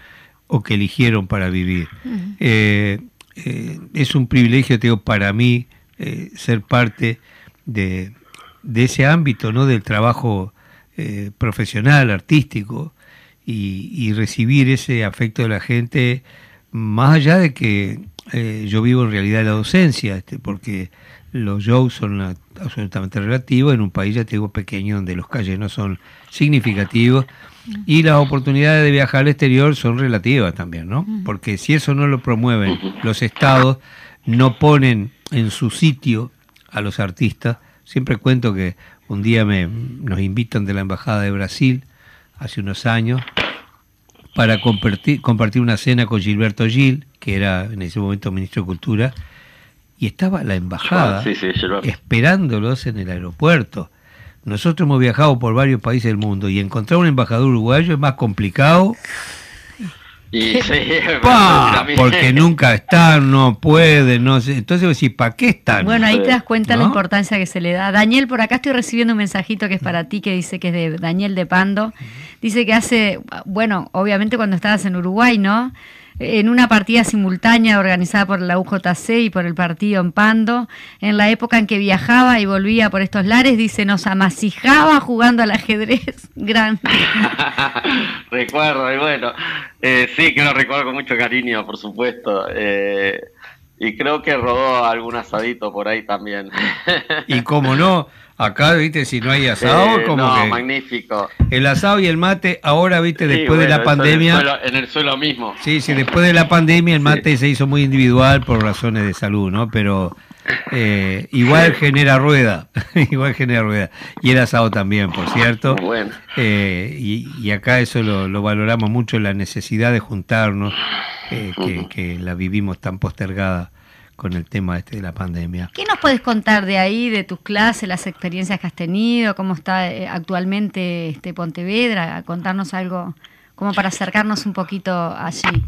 o 0.47 0.63
que 0.63 0.75
eligieron 0.75 1.27
para 1.27 1.51
vivir. 1.51 1.89
Eh, 2.41 2.99
eh, 3.37 3.79
es 3.95 4.15
un 4.15 4.27
privilegio, 4.27 4.79
digo, 4.79 5.03
para 5.03 5.33
mí 5.33 5.67
eh, 5.99 6.31
ser 6.35 6.63
parte 6.63 7.21
de, 7.67 8.13
ese 8.75 9.07
ámbito, 9.07 9.53
¿no? 9.53 9.67
Del 9.67 9.83
trabajo 9.83 10.53
profesional, 11.39 12.11
artístico 12.11 12.93
y, 13.47 14.13
recibir 14.13 14.69
ese 14.69 15.03
afecto 15.03 15.41
de 15.41 15.49
la 15.49 15.61
gente, 15.61 16.23
más 16.73 17.15
allá 17.15 17.39
de 17.39 17.55
que 17.55 18.01
yo 18.67 18.83
vivo 18.83 19.05
en 19.05 19.11
realidad 19.11 19.45
la 19.45 19.53
docencia, 19.53 20.19
este, 20.19 20.39
porque 20.39 20.91
los 21.33 21.63
shows 21.63 21.95
son 21.95 22.37
absolutamente 22.61 23.21
relativos 23.21 23.75
en 23.75 23.81
un 23.81 23.91
país, 23.91 24.15
ya 24.15 24.25
te 24.25 24.33
digo, 24.33 24.51
pequeño, 24.51 24.97
donde 24.97 25.17
los 25.17 25.29
calles 25.29 25.59
no 25.59 25.69
son 25.69 25.99
significativos 26.31 27.27
y 27.87 28.03
las 28.03 28.17
oportunidades 28.17 28.85
de 28.85 28.91
viajar 28.91 29.21
al 29.23 29.29
exterior 29.29 29.77
son 29.77 29.99
relativas 29.99 30.55
también, 30.55 30.89
¿no? 30.89 31.07
Porque 31.25 31.59
si 31.59 31.75
eso 31.75 31.95
no 31.95 32.07
lo 32.07 32.23
promueven 32.23 32.79
los 33.03 33.23
estados, 33.23 33.79
no 34.27 34.59
ponen 34.59 35.13
en 35.31 35.51
su 35.51 35.71
sitio 35.71 36.33
a 36.71 36.81
los 36.81 36.99
artistas. 37.01 37.59
Siempre 37.85 38.17
cuento 38.17 38.55
que 38.55 38.77
un 39.09 39.23
día 39.23 39.45
me, 39.45 39.67
nos 39.67 40.21
invitan 40.21 40.65
de 40.65 40.75
la 40.75 40.81
Embajada 40.81 41.23
de 41.23 41.31
Brasil, 41.31 41.85
hace 42.39 42.61
unos 42.61 42.87
años, 42.87 43.21
para 44.35 44.61
compartir, 44.61 45.21
compartir 45.21 45.61
una 45.61 45.77
cena 45.77 46.07
con 46.07 46.21
Gilberto 46.21 46.67
Gil, 46.67 47.07
que 47.19 47.37
era 47.37 47.65
en 47.65 47.83
ese 47.83 48.01
momento 48.01 48.33
ministro 48.33 48.63
de 48.63 48.67
Cultura, 48.67 49.15
y 50.01 50.07
estaba 50.07 50.43
la 50.45 50.55
embajada 50.55 51.23
esperándolos 51.83 52.87
en 52.87 52.99
el 52.99 53.11
aeropuerto. 53.11 53.91
Nosotros 54.45 54.87
hemos 54.87 54.99
viajado 54.99 55.39
por 55.39 55.53
varios 55.53 55.83
países 55.83 56.05
del 56.05 56.17
mundo 56.17 56.49
y 56.49 56.59
encontrar 56.59 56.99
un 56.99 57.07
embajador 57.07 57.49
uruguayo 57.49 57.93
es 57.93 57.99
más 57.99 58.15
complicado. 58.15 58.97
Y, 60.33 60.55
porque 61.97 62.33
nunca 62.33 62.73
están, 62.73 63.31
no 63.31 63.61
pueden, 63.61 64.25
no 64.25 64.41
sé. 64.41 64.57
Entonces 64.57 64.89
decís, 64.89 65.15
¿para 65.15 65.37
qué 65.37 65.51
están? 65.51 65.85
Bueno, 65.85 66.07
ahí 66.07 66.23
te 66.23 66.29
das 66.29 66.45
cuenta 66.45 66.77
la 66.77 66.85
importancia 66.85 67.37
que 67.37 67.45
se 67.45 67.61
le 67.61 67.73
da. 67.73 67.93
Daniel, 67.93 68.27
por 68.27 68.41
acá 68.41 68.55
estoy 68.55 68.73
recibiendo 68.73 69.13
un 69.13 69.19
mensajito 69.19 69.69
que 69.69 69.75
es 69.75 69.83
para 69.83 70.05
ti, 70.05 70.23
que 70.23 70.33
dice 70.33 70.59
que 70.59 70.69
es 70.69 70.75
de 70.75 70.97
Daniel 70.97 71.35
de 71.35 71.45
Pando. 71.45 71.93
Dice 72.41 72.65
que 72.65 72.73
hace, 72.73 73.21
bueno, 73.45 73.91
obviamente 73.93 74.39
cuando 74.39 74.57
estabas 74.57 74.87
en 74.87 74.97
Uruguay, 74.97 75.37
¿no? 75.37 75.75
En 76.21 76.51
una 76.51 76.69
partida 76.69 77.03
simultánea 77.03 77.79
organizada 77.79 78.27
por 78.27 78.43
la 78.43 78.59
UJC 78.59 79.09
y 79.21 79.31
por 79.31 79.47
el 79.47 79.55
partido 79.55 80.03
en 80.03 80.13
Pando, 80.13 80.69
en 81.01 81.17
la 81.17 81.31
época 81.31 81.59
en 81.59 81.67
que 81.67 81.79
viajaba 81.79 82.39
y 82.41 82.47
volvía 82.47 82.91
por 82.91 83.01
estos 83.01 83.25
lares, 83.25 83.57
dice, 83.57 83.87
nos 83.87 84.07
amasijaba 84.07 85.01
jugando 85.01 85.43
al 85.43 85.51
ajedrez 85.51 86.29
grande. 86.37 86.83
recuerdo, 88.31 88.93
y 88.93 88.99
bueno, 88.99 89.33
eh, 89.81 90.09
sí 90.15 90.35
que 90.35 90.45
lo 90.45 90.53
recuerdo 90.53 90.85
con 90.85 90.95
mucho 90.95 91.17
cariño, 91.17 91.65
por 91.65 91.79
supuesto. 91.79 92.47
Eh, 92.55 93.19
y 93.79 93.97
creo 93.97 94.21
que 94.21 94.37
rodó 94.37 94.85
algún 94.85 95.17
asadito 95.17 95.73
por 95.73 95.89
ahí 95.89 96.03
también. 96.03 96.51
y 97.29 97.41
como 97.41 97.75
no, 97.75 98.09
Acá, 98.41 98.73
viste, 98.73 99.05
si 99.05 99.21
no 99.21 99.31
hay 99.31 99.49
asado, 99.49 100.03
como 100.07 100.23
no, 100.23 100.47
magnífico. 100.47 101.29
El 101.51 101.67
asado 101.67 102.01
y 102.01 102.07
el 102.07 102.17
mate, 102.17 102.59
ahora, 102.63 103.03
viste, 103.03 103.27
después 103.27 103.61
de 103.61 103.69
la 103.69 103.83
pandemia. 103.83 104.61
En 104.65 104.77
el, 104.77 104.89
suelo, 104.89 105.19
mismo. 105.19 105.55
Sí, 105.61 105.83
sí, 105.83 105.93
después 105.93 106.27
de 106.27 106.33
la 106.33 106.49
pandemia 106.49 106.95
el 106.95 107.03
mate 107.03 107.37
se 107.37 107.49
hizo 107.49 107.67
muy 107.67 107.83
individual 107.83 108.41
por 108.41 108.63
razones 108.63 109.05
de 109.05 109.13
salud, 109.13 109.51
¿no? 109.51 109.69
Pero 109.69 110.17
eh, 110.73 111.29
igual 111.33 111.75
genera 111.75 112.17
rueda, 112.17 112.71
igual 113.11 113.35
genera 113.35 113.61
rueda. 113.61 113.91
Y 114.23 114.31
el 114.31 114.39
asado 114.39 114.71
también, 114.71 115.13
por 115.13 115.29
cierto. 115.29 115.77
Bueno. 115.77 116.11
Eh, 116.39 116.97
y, 116.99 117.51
acá 117.51 117.81
eso 117.81 118.03
lo, 118.03 118.41
valoramos 118.41 118.89
mucho, 118.89 119.19
la 119.19 119.35
necesidad 119.35 119.93
de 119.93 120.01
juntarnos, 120.01 120.73
eh, 121.31 121.53
que, 121.63 121.89
que 121.91 122.19
la 122.19 122.35
vivimos 122.35 122.79
tan 122.79 123.01
postergada 123.01 123.71
con 124.21 124.35
el 124.35 124.45
tema 124.45 124.77
este 124.77 124.97
de 124.97 125.03
la 125.03 125.13
pandemia. 125.13 125.71
¿Qué 125.73 125.83
nos 125.87 125.99
puedes 125.99 126.21
contar 126.21 126.67
de 126.67 126.77
ahí, 126.77 127.09
de 127.09 127.25
tus 127.25 127.41
clases, 127.41 127.89
las 127.89 128.07
experiencias 128.07 128.61
que 128.61 128.67
has 128.67 128.75
tenido, 128.75 129.35
cómo 129.35 129.55
está 129.55 129.91
eh, 129.91 130.07
actualmente 130.07 131.09
este 131.09 131.33
Pontevedra? 131.33 132.23
Contarnos 132.27 132.75
algo 132.75 133.15
como 133.55 133.73
para 133.73 133.89
acercarnos 133.89 134.45
un 134.45 134.53
poquito 134.53 134.93
allí. 134.93 135.65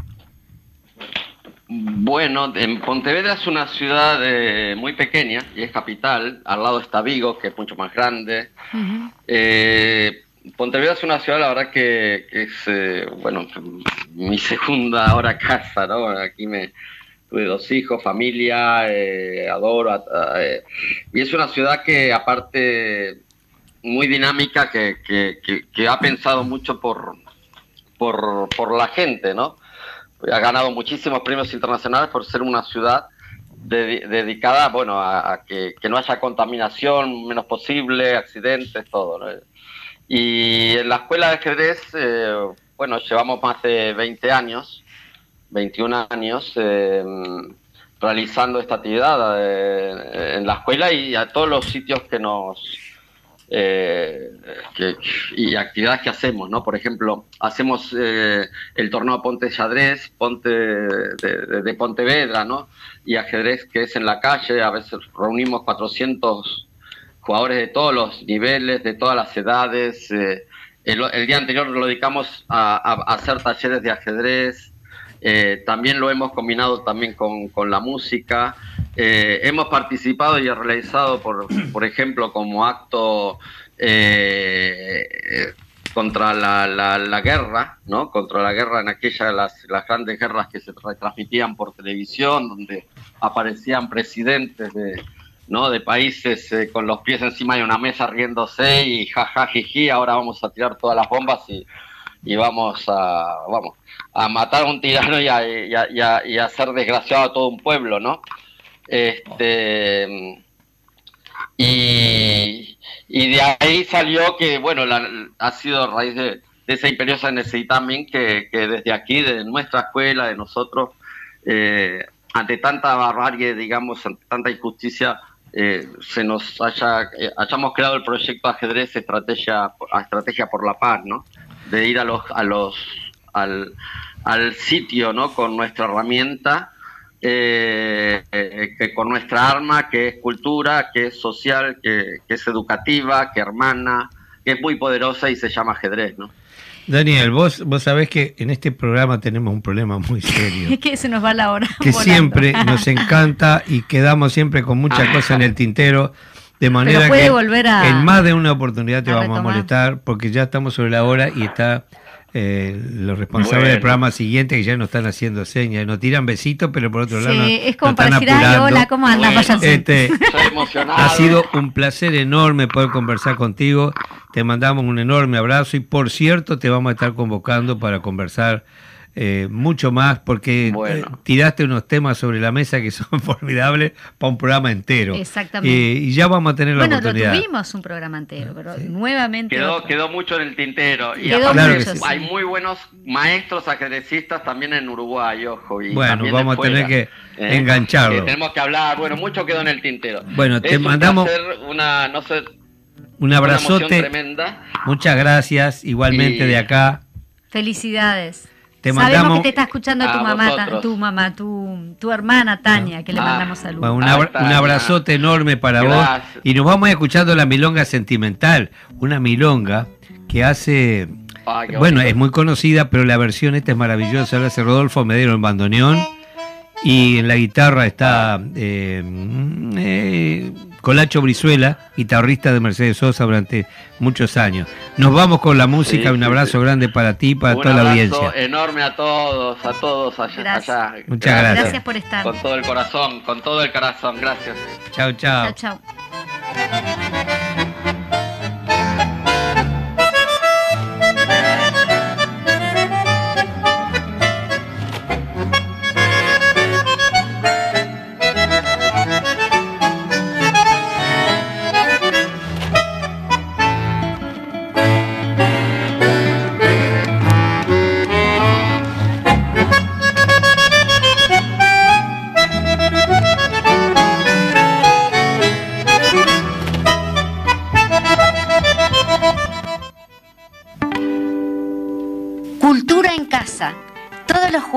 Bueno, 1.67 2.53
en 2.55 2.79
Pontevedra 2.81 3.33
es 3.33 3.47
una 3.47 3.67
ciudad 3.67 4.19
eh, 4.21 4.75
muy 4.75 4.93
pequeña 4.93 5.39
y 5.55 5.63
es 5.63 5.71
capital. 5.71 6.43
Al 6.45 6.61
lado 6.61 6.79
está 6.79 7.01
Vigo, 7.01 7.39
que 7.39 7.47
es 7.47 7.57
mucho 7.57 7.75
más 7.75 7.91
grande. 7.91 8.51
Eh, 9.25 10.25
Pontevedra 10.55 10.93
es 10.93 11.03
una 11.03 11.19
ciudad, 11.19 11.39
la 11.39 11.47
verdad, 11.47 11.71
que, 11.71 12.27
que 12.29 12.43
es, 12.43 13.09
bueno, 13.19 13.47
mi 14.13 14.37
segunda 14.37 15.07
ahora 15.07 15.39
casa, 15.39 15.87
¿no? 15.87 16.07
Aquí 16.09 16.45
me, 16.45 16.71
tuve 17.33 17.45
dos 17.45 17.71
hijos, 17.71 18.03
familia, 18.03 18.87
eh, 18.93 19.49
adoro. 19.49 20.05
Eh, 20.37 20.63
y 21.11 21.19
es 21.19 21.33
una 21.33 21.47
ciudad 21.47 21.81
que 21.81 22.13
aparte 22.13 23.21
muy 23.81 24.07
dinámica, 24.07 24.69
que, 24.69 24.97
que, 25.01 25.87
ha 25.87 25.99
pensado 25.99 26.43
mucho 26.43 26.79
por, 26.79 27.17
por, 27.97 28.77
la 28.77 28.87
gente, 28.89 29.33
¿no? 29.33 29.55
Ha 30.31 30.39
ganado 30.39 30.69
muchísimos 30.69 31.21
premios 31.21 31.51
internacionales 31.55 32.11
por 32.11 32.23
ser 32.23 32.43
una 32.43 32.61
ciudad 32.61 33.07
dedicada, 33.65 34.69
bueno, 34.69 35.01
a, 35.01 35.41
que, 35.43 35.73
no 35.89 35.97
haya 35.97 36.19
contaminación 36.19 37.25
menos 37.25 37.45
posible, 37.45 38.15
accidentes, 38.15 38.85
todo. 38.91 39.19
Y 40.07 40.77
en 40.77 40.87
la 40.87 40.97
escuela 40.97 41.29
de 41.29 41.33
ajedrez, 41.33 41.81
eh, 41.95 42.35
bueno, 42.77 42.99
llevamos 42.99 43.41
más 43.41 43.59
de 43.63 43.93
20 43.93 44.31
años 44.31 44.82
21 45.53 46.07
años 46.09 46.51
eh, 46.55 47.03
realizando 48.01 48.59
esta 48.59 48.75
actividad 48.75 49.37
eh, 49.39 50.35
en 50.37 50.45
la 50.45 50.55
escuela 50.55 50.91
y 50.91 51.15
a 51.15 51.27
todos 51.27 51.47
los 51.47 51.65
sitios 51.65 52.01
que 52.03 52.19
nos 52.19 52.61
eh, 53.49 54.31
y 55.35 55.55
actividades 55.55 56.01
que 56.01 56.09
hacemos, 56.09 56.49
¿no? 56.49 56.63
Por 56.63 56.75
ejemplo, 56.75 57.25
hacemos 57.39 57.93
el 57.93 58.89
torneo 58.89 59.21
Ponte 59.21 59.51
Xadrez, 59.51 60.11
Ponte 60.17 60.49
de, 60.49 61.61
de, 61.61 61.73
Pontevedra, 61.75 62.45
¿no? 62.45 62.67
Y 63.05 63.15
ajedrez 63.15 63.65
que 63.65 63.83
es 63.83 63.95
en 63.95 64.05
la 64.05 64.19
calle, 64.19 64.63
a 64.63 64.71
veces 64.71 64.99
reunimos 65.15 65.63
400 65.63 66.67
jugadores 67.19 67.57
de 67.57 67.67
todos 67.67 67.93
los 67.93 68.23
niveles, 68.23 68.83
de 68.83 68.95
todas 68.95 69.15
las 69.15 69.37
edades. 69.37 70.09
El, 70.09 71.27
día 71.27 71.37
anterior 71.37 71.67
lo 71.67 71.85
dedicamos 71.85 72.45
a 72.49 73.03
hacer 73.13 73.43
talleres 73.43 73.83
de 73.83 73.91
ajedrez, 73.91 74.72
eh, 75.25 75.63
también 75.65 76.01
lo 76.01 76.11
hemos 76.11 76.33
combinado 76.33 76.81
también 76.81 77.13
con, 77.13 77.49
la 77.69 77.79
música. 77.79 78.55
Eh, 78.95 79.39
hemos 79.43 79.67
participado 79.67 80.37
y 80.37 80.49
realizado, 80.49 81.21
por, 81.21 81.47
por 81.71 81.85
ejemplo, 81.85 82.33
como 82.33 82.65
acto 82.65 83.39
eh, 83.77 85.53
contra 85.93 86.33
la, 86.33 86.67
la, 86.67 87.21
guerra, 87.21 87.77
¿no? 87.85 88.11
Contra 88.11 88.41
la 88.41 88.51
guerra 88.51 88.81
en 88.81 88.89
aquellas 88.89 89.33
las, 89.33 89.63
las 89.69 89.87
grandes 89.87 90.19
guerras 90.19 90.49
que 90.49 90.59
se 90.59 90.73
retransmitían 90.83 91.55
por 91.55 91.73
televisión, 91.73 92.49
donde 92.49 92.85
aparecían 93.21 93.89
presidentes 93.89 94.73
de, 94.73 95.01
¿no? 95.47 95.69
De 95.69 95.79
países 95.79 96.51
eh, 96.51 96.69
con 96.69 96.85
los 96.85 96.99
pies 96.99 97.21
encima 97.21 97.55
de 97.55 97.63
una 97.63 97.77
mesa 97.77 98.07
riéndose 98.07 98.85
y 98.85 99.05
jajajiji, 99.05 99.89
ahora 99.89 100.15
vamos 100.15 100.43
a 100.43 100.49
tirar 100.49 100.77
todas 100.77 100.97
las 100.97 101.07
bombas 101.07 101.47
y, 101.47 101.65
vamos 102.35 102.83
a, 102.87 103.45
vamos, 103.49 103.77
a 104.13 104.29
matar 104.29 104.63
a 104.63 104.69
un 104.69 104.81
tirano 104.81 105.19
y 105.19 105.27
a, 105.27 106.25
y, 106.25 106.37
hacer 106.37 106.71
desgraciado 106.71 107.23
a 107.23 107.33
todo 107.33 107.47
un 107.49 107.59
pueblo, 107.59 107.99
¿no? 107.99 108.21
Este, 108.87 110.43
y, 111.57 112.77
de 113.09 113.41
ahí 113.59 113.83
salió 113.85 114.37
que, 114.37 114.57
bueno, 114.57 114.83
ha 115.37 115.51
sido 115.51 115.83
a 115.83 115.87
raíz 115.87 116.15
de, 116.15 116.41
esa 116.65 116.87
imperiosa 116.87 117.29
necesidad 117.31 117.75
también 117.75 118.05
que, 118.05 118.47
que 118.49 118.67
desde 118.67 118.93
aquí, 118.93 119.21
de 119.21 119.43
nuestra 119.43 119.81
escuela, 119.81 120.27
de 120.27 120.35
nosotros, 120.35 120.91
eh, 121.45 122.05
ante 122.33 122.57
tanta 122.57 122.95
barbarie, 122.95 123.53
digamos, 123.53 124.05
ante 124.05 124.25
tanta 124.27 124.49
injusticia, 124.49 125.19
eh, 125.55 125.87
se 126.01 126.23
nos 126.23 126.59
haya, 126.61 127.03
eh, 127.19 127.31
hayamos 127.37 127.73
creado 127.73 127.95
el 127.95 128.03
proyecto 128.03 128.49
ajedrez 128.49 128.95
estrategia, 128.95 129.71
estrategia 130.01 130.47
por 130.47 130.65
la 130.65 130.73
paz, 130.73 131.01
¿no? 131.05 131.25
De 131.73 131.87
ir 131.87 131.99
a 131.99 132.03
los, 132.03 132.21
a 132.29 132.43
los, 132.43 132.75
al, 133.33 133.73
al 134.23 134.53
sitio, 134.53 135.11
¿no? 135.11 135.33
Con 135.33 135.57
nuestra 135.57 135.85
herramienta, 135.85 136.71
eh, 137.21 138.23
que 138.77 138.93
con 138.93 139.09
nuestra 139.09 139.49
arma, 139.49 139.89
que 139.89 140.07
es 140.09 140.15
cultura, 140.21 140.89
que 140.93 141.07
es 141.07 141.19
social, 141.19 141.79
que, 141.81 142.17
que 142.27 142.35
es 142.35 142.47
educativa, 142.47 143.31
que 143.33 143.39
hermana, 143.39 144.09
que 144.45 144.51
es 144.51 144.61
muy 144.61 144.75
poderosa 144.75 145.29
y 145.29 145.35
se 145.35 145.49
llama 145.49 145.71
ajedrez, 145.71 146.17
¿no? 146.17 146.29
Daniel, 146.85 147.31
vos, 147.31 147.63
vos 147.65 147.83
sabés 147.83 148.09
que 148.09 148.35
en 148.37 148.49
este 148.49 148.71
programa 148.71 149.19
tenemos 149.19 149.53
un 149.53 149.61
problema 149.61 149.99
muy 149.99 150.21
serio. 150.21 150.69
Es 150.71 150.79
que 150.79 150.97
se 150.97 151.07
nos 151.07 151.23
va 151.23 151.33
la 151.33 151.51
hora. 151.51 151.69
Que 151.79 151.93
siempre 151.93 152.51
nos 152.65 152.87
encanta 152.87 153.63
y 153.67 153.83
quedamos 153.83 154.33
siempre 154.33 154.63
con 154.63 154.77
muchas 154.79 155.07
cosas 155.09 155.31
en 155.31 155.43
el 155.43 155.55
tintero. 155.55 156.13
De 156.63 156.69
manera 156.69 157.09
que 157.09 157.89
en 157.89 158.05
más 158.05 158.23
de 158.23 158.33
una 158.33 158.53
oportunidad 158.53 159.03
te 159.03 159.11
vamos 159.11 159.37
a 159.37 159.41
molestar 159.41 159.99
porque 159.99 160.31
ya 160.31 160.43
estamos 160.43 160.73
sobre 160.73 160.91
la 160.91 161.03
hora 161.03 161.27
y 161.27 161.43
está 161.43 161.83
eh, 162.33 162.81
los 162.93 163.19
responsables 163.19 163.67
del 163.67 163.81
programa 163.81 164.11
siguiente 164.11 164.55
que 164.55 164.63
ya 164.63 164.77
no 164.77 164.85
están 164.85 165.05
haciendo 165.05 165.43
señas, 165.43 165.85
nos 165.85 165.99
tiran 165.99 166.25
besitos, 166.25 166.69
pero 166.71 166.89
por 166.89 167.01
otro 167.01 167.19
lado. 167.19 167.45
Sí, 167.45 167.59
es 167.65 167.75
como 167.75 167.95
para 167.95 168.17
decir, 168.17 168.29
hola, 168.61 168.85
¿cómo 168.87 169.07
andas? 169.07 169.49
Este, 169.61 170.09
ha 170.87 171.09
sido 171.09 171.43
un 171.53 171.73
placer 171.73 172.15
enorme 172.15 172.69
poder 172.69 172.91
conversar 172.91 173.35
contigo. 173.35 173.91
Te 174.31 174.45
mandamos 174.45 174.85
un 174.85 174.99
enorme 174.99 175.39
abrazo 175.39 175.75
y, 175.75 175.81
por 175.81 176.09
cierto, 176.09 176.59
te 176.59 176.69
vamos 176.69 176.91
a 176.91 176.93
estar 176.93 177.13
convocando 177.13 177.77
para 177.77 177.99
conversar 177.99 178.63
eh, 179.15 179.47
mucho 179.51 179.91
más 179.91 180.19
porque 180.19 180.69
eh, 180.69 181.05
tiraste 181.21 181.63
unos 181.63 181.87
temas 181.87 182.17
sobre 182.17 182.39
la 182.39 182.51
mesa 182.51 182.81
que 182.81 182.89
son 182.89 183.19
formidables 183.21 183.91
para 184.17 184.31
un 184.31 184.37
programa 184.39 184.71
entero. 184.71 185.13
Exactamente. 185.13 185.69
y 185.69 186.11
ya 186.13 186.27
vamos 186.27 186.53
a 186.53 186.55
tener 186.55 186.75
la 186.75 186.85
oportunidad. 186.85 187.29
Bueno, 187.29 187.43
tuvimos 187.43 187.73
un 187.75 187.81
programa 187.83 188.17
entero, 188.17 188.53
pero 188.55 188.75
nuevamente. 188.77 189.55
Quedó, 189.55 189.83
quedó 189.83 190.09
mucho 190.09 190.35
en 190.37 190.47
el 190.47 190.55
tintero. 190.55 191.15
Y 191.15 191.31
hay 191.31 192.19
muy 192.19 192.43
buenos 192.43 192.79
maestros 193.05 193.67
ajedrecistas 193.67 194.43
también 194.43 194.73
en 194.73 194.89
Uruguay, 194.89 195.45
ojo. 195.45 195.81
Y 195.81 195.93
bueno, 195.93 196.25
vamos 196.31 196.57
a 196.57 196.61
tener 196.61 196.87
que 196.87 197.01
eh, 197.01 197.09
engancharlo. 197.37 198.25
tenemos 198.25 198.51
que 198.51 198.59
hablar, 198.59 198.97
bueno, 198.97 199.15
mucho 199.15 199.45
quedó 199.45 199.61
en 199.61 199.67
el 199.67 199.81
tintero. 199.81 200.23
Bueno, 200.35 200.59
te 200.59 200.79
mandamos. 200.79 201.29
Una, 201.67 202.07
no 202.07 202.23
sé, 202.23 202.43
un 203.19 203.31
abrazote. 203.31 203.99
tremenda. 203.99 204.63
Muchas 204.87 205.15
gracias, 205.17 205.83
igualmente 205.83 206.47
de 206.47 206.57
acá. 206.57 207.01
Felicidades. 207.49 208.49
Sabemos 208.91 209.37
que 209.37 209.43
te 209.43 209.49
está 209.49 209.63
escuchando 209.63 210.05
tu 210.11 210.19
mamá, 210.19 210.81
tu 210.81 210.97
mamá, 210.97 211.33
tu, 211.33 211.95
tu 211.99 212.11
hermana 212.11 212.61
Tania, 212.61 213.03
que 213.03 213.13
le 213.13 213.19
ah. 213.19 213.23
mandamos 213.23 213.59
saludos. 213.59 213.89
un, 213.89 214.03
abrazote 214.03 215.13
enorme 215.13 215.55
para 215.55 215.83
vos. 215.83 216.07
Y 216.43 216.53
nos 216.53 216.65
vamos 216.65 216.89
escuchando 216.89 217.35
la 217.35 217.45
milonga 217.45 217.85
sentimental, 217.85 218.71
una 218.99 219.19
milonga 219.19 219.87
que 220.27 220.43
hace, 220.43 221.07
bueno, 221.77 222.01
es 222.01 222.15
muy 222.15 222.31
conocida, 222.31 222.89
pero 222.89 223.05
la 223.05 223.17
versión 223.17 223.55
esta 223.55 223.71
es 223.71 223.77
maravillosa, 223.77 224.39
la 224.39 224.47
hace 224.47 224.63
Rodolfo 224.63 225.05
Medero 225.05 225.33
en 225.33 225.41
bandoneón 225.41 225.99
y 226.83 227.19
en 227.19 227.27
la 227.27 227.35
guitarra 227.35 227.85
está 227.85 228.41
eh, 228.55 229.01
eh, 229.77 230.51
Colacho 230.83 231.21
Brizuela, 231.21 231.77
guitarrista 231.95 232.51
de 232.51 232.59
Mercedes 232.59 232.97
Sosa 232.97 233.23
durante 233.23 233.65
muchos 233.99 234.35
años. 234.35 234.67
Nos 234.97 235.13
vamos 235.13 235.39
con 235.39 235.57
la 235.57 235.65
música, 235.65 236.11
un 236.11 236.21
abrazo 236.21 236.59
grande 236.59 236.89
para 236.89 237.17
ti 237.17 237.29
y 237.29 237.35
para 237.35 237.55
toda 237.55 237.73
la 237.73 237.91
audiencia. 237.91 238.33
enorme 238.35 238.83
a 238.83 238.93
todos, 238.93 239.65
a 239.65 239.71
todos 239.79 240.19
allá. 240.19 240.95
Muchas 241.07 241.39
gracias. 241.39 241.59
Gracias 241.61 241.83
por 241.83 241.95
estar. 241.95 242.23
Con 242.23 242.37
todo 242.41 242.55
el 242.55 242.63
corazón, 242.63 243.21
con 243.21 243.41
todo 243.41 243.63
el 243.63 243.71
corazón, 243.71 244.17
gracias. 244.19 244.57
Chao, 244.91 245.13
chao. 245.13 245.53
Chao, 245.53 245.79
chao. 245.79 245.79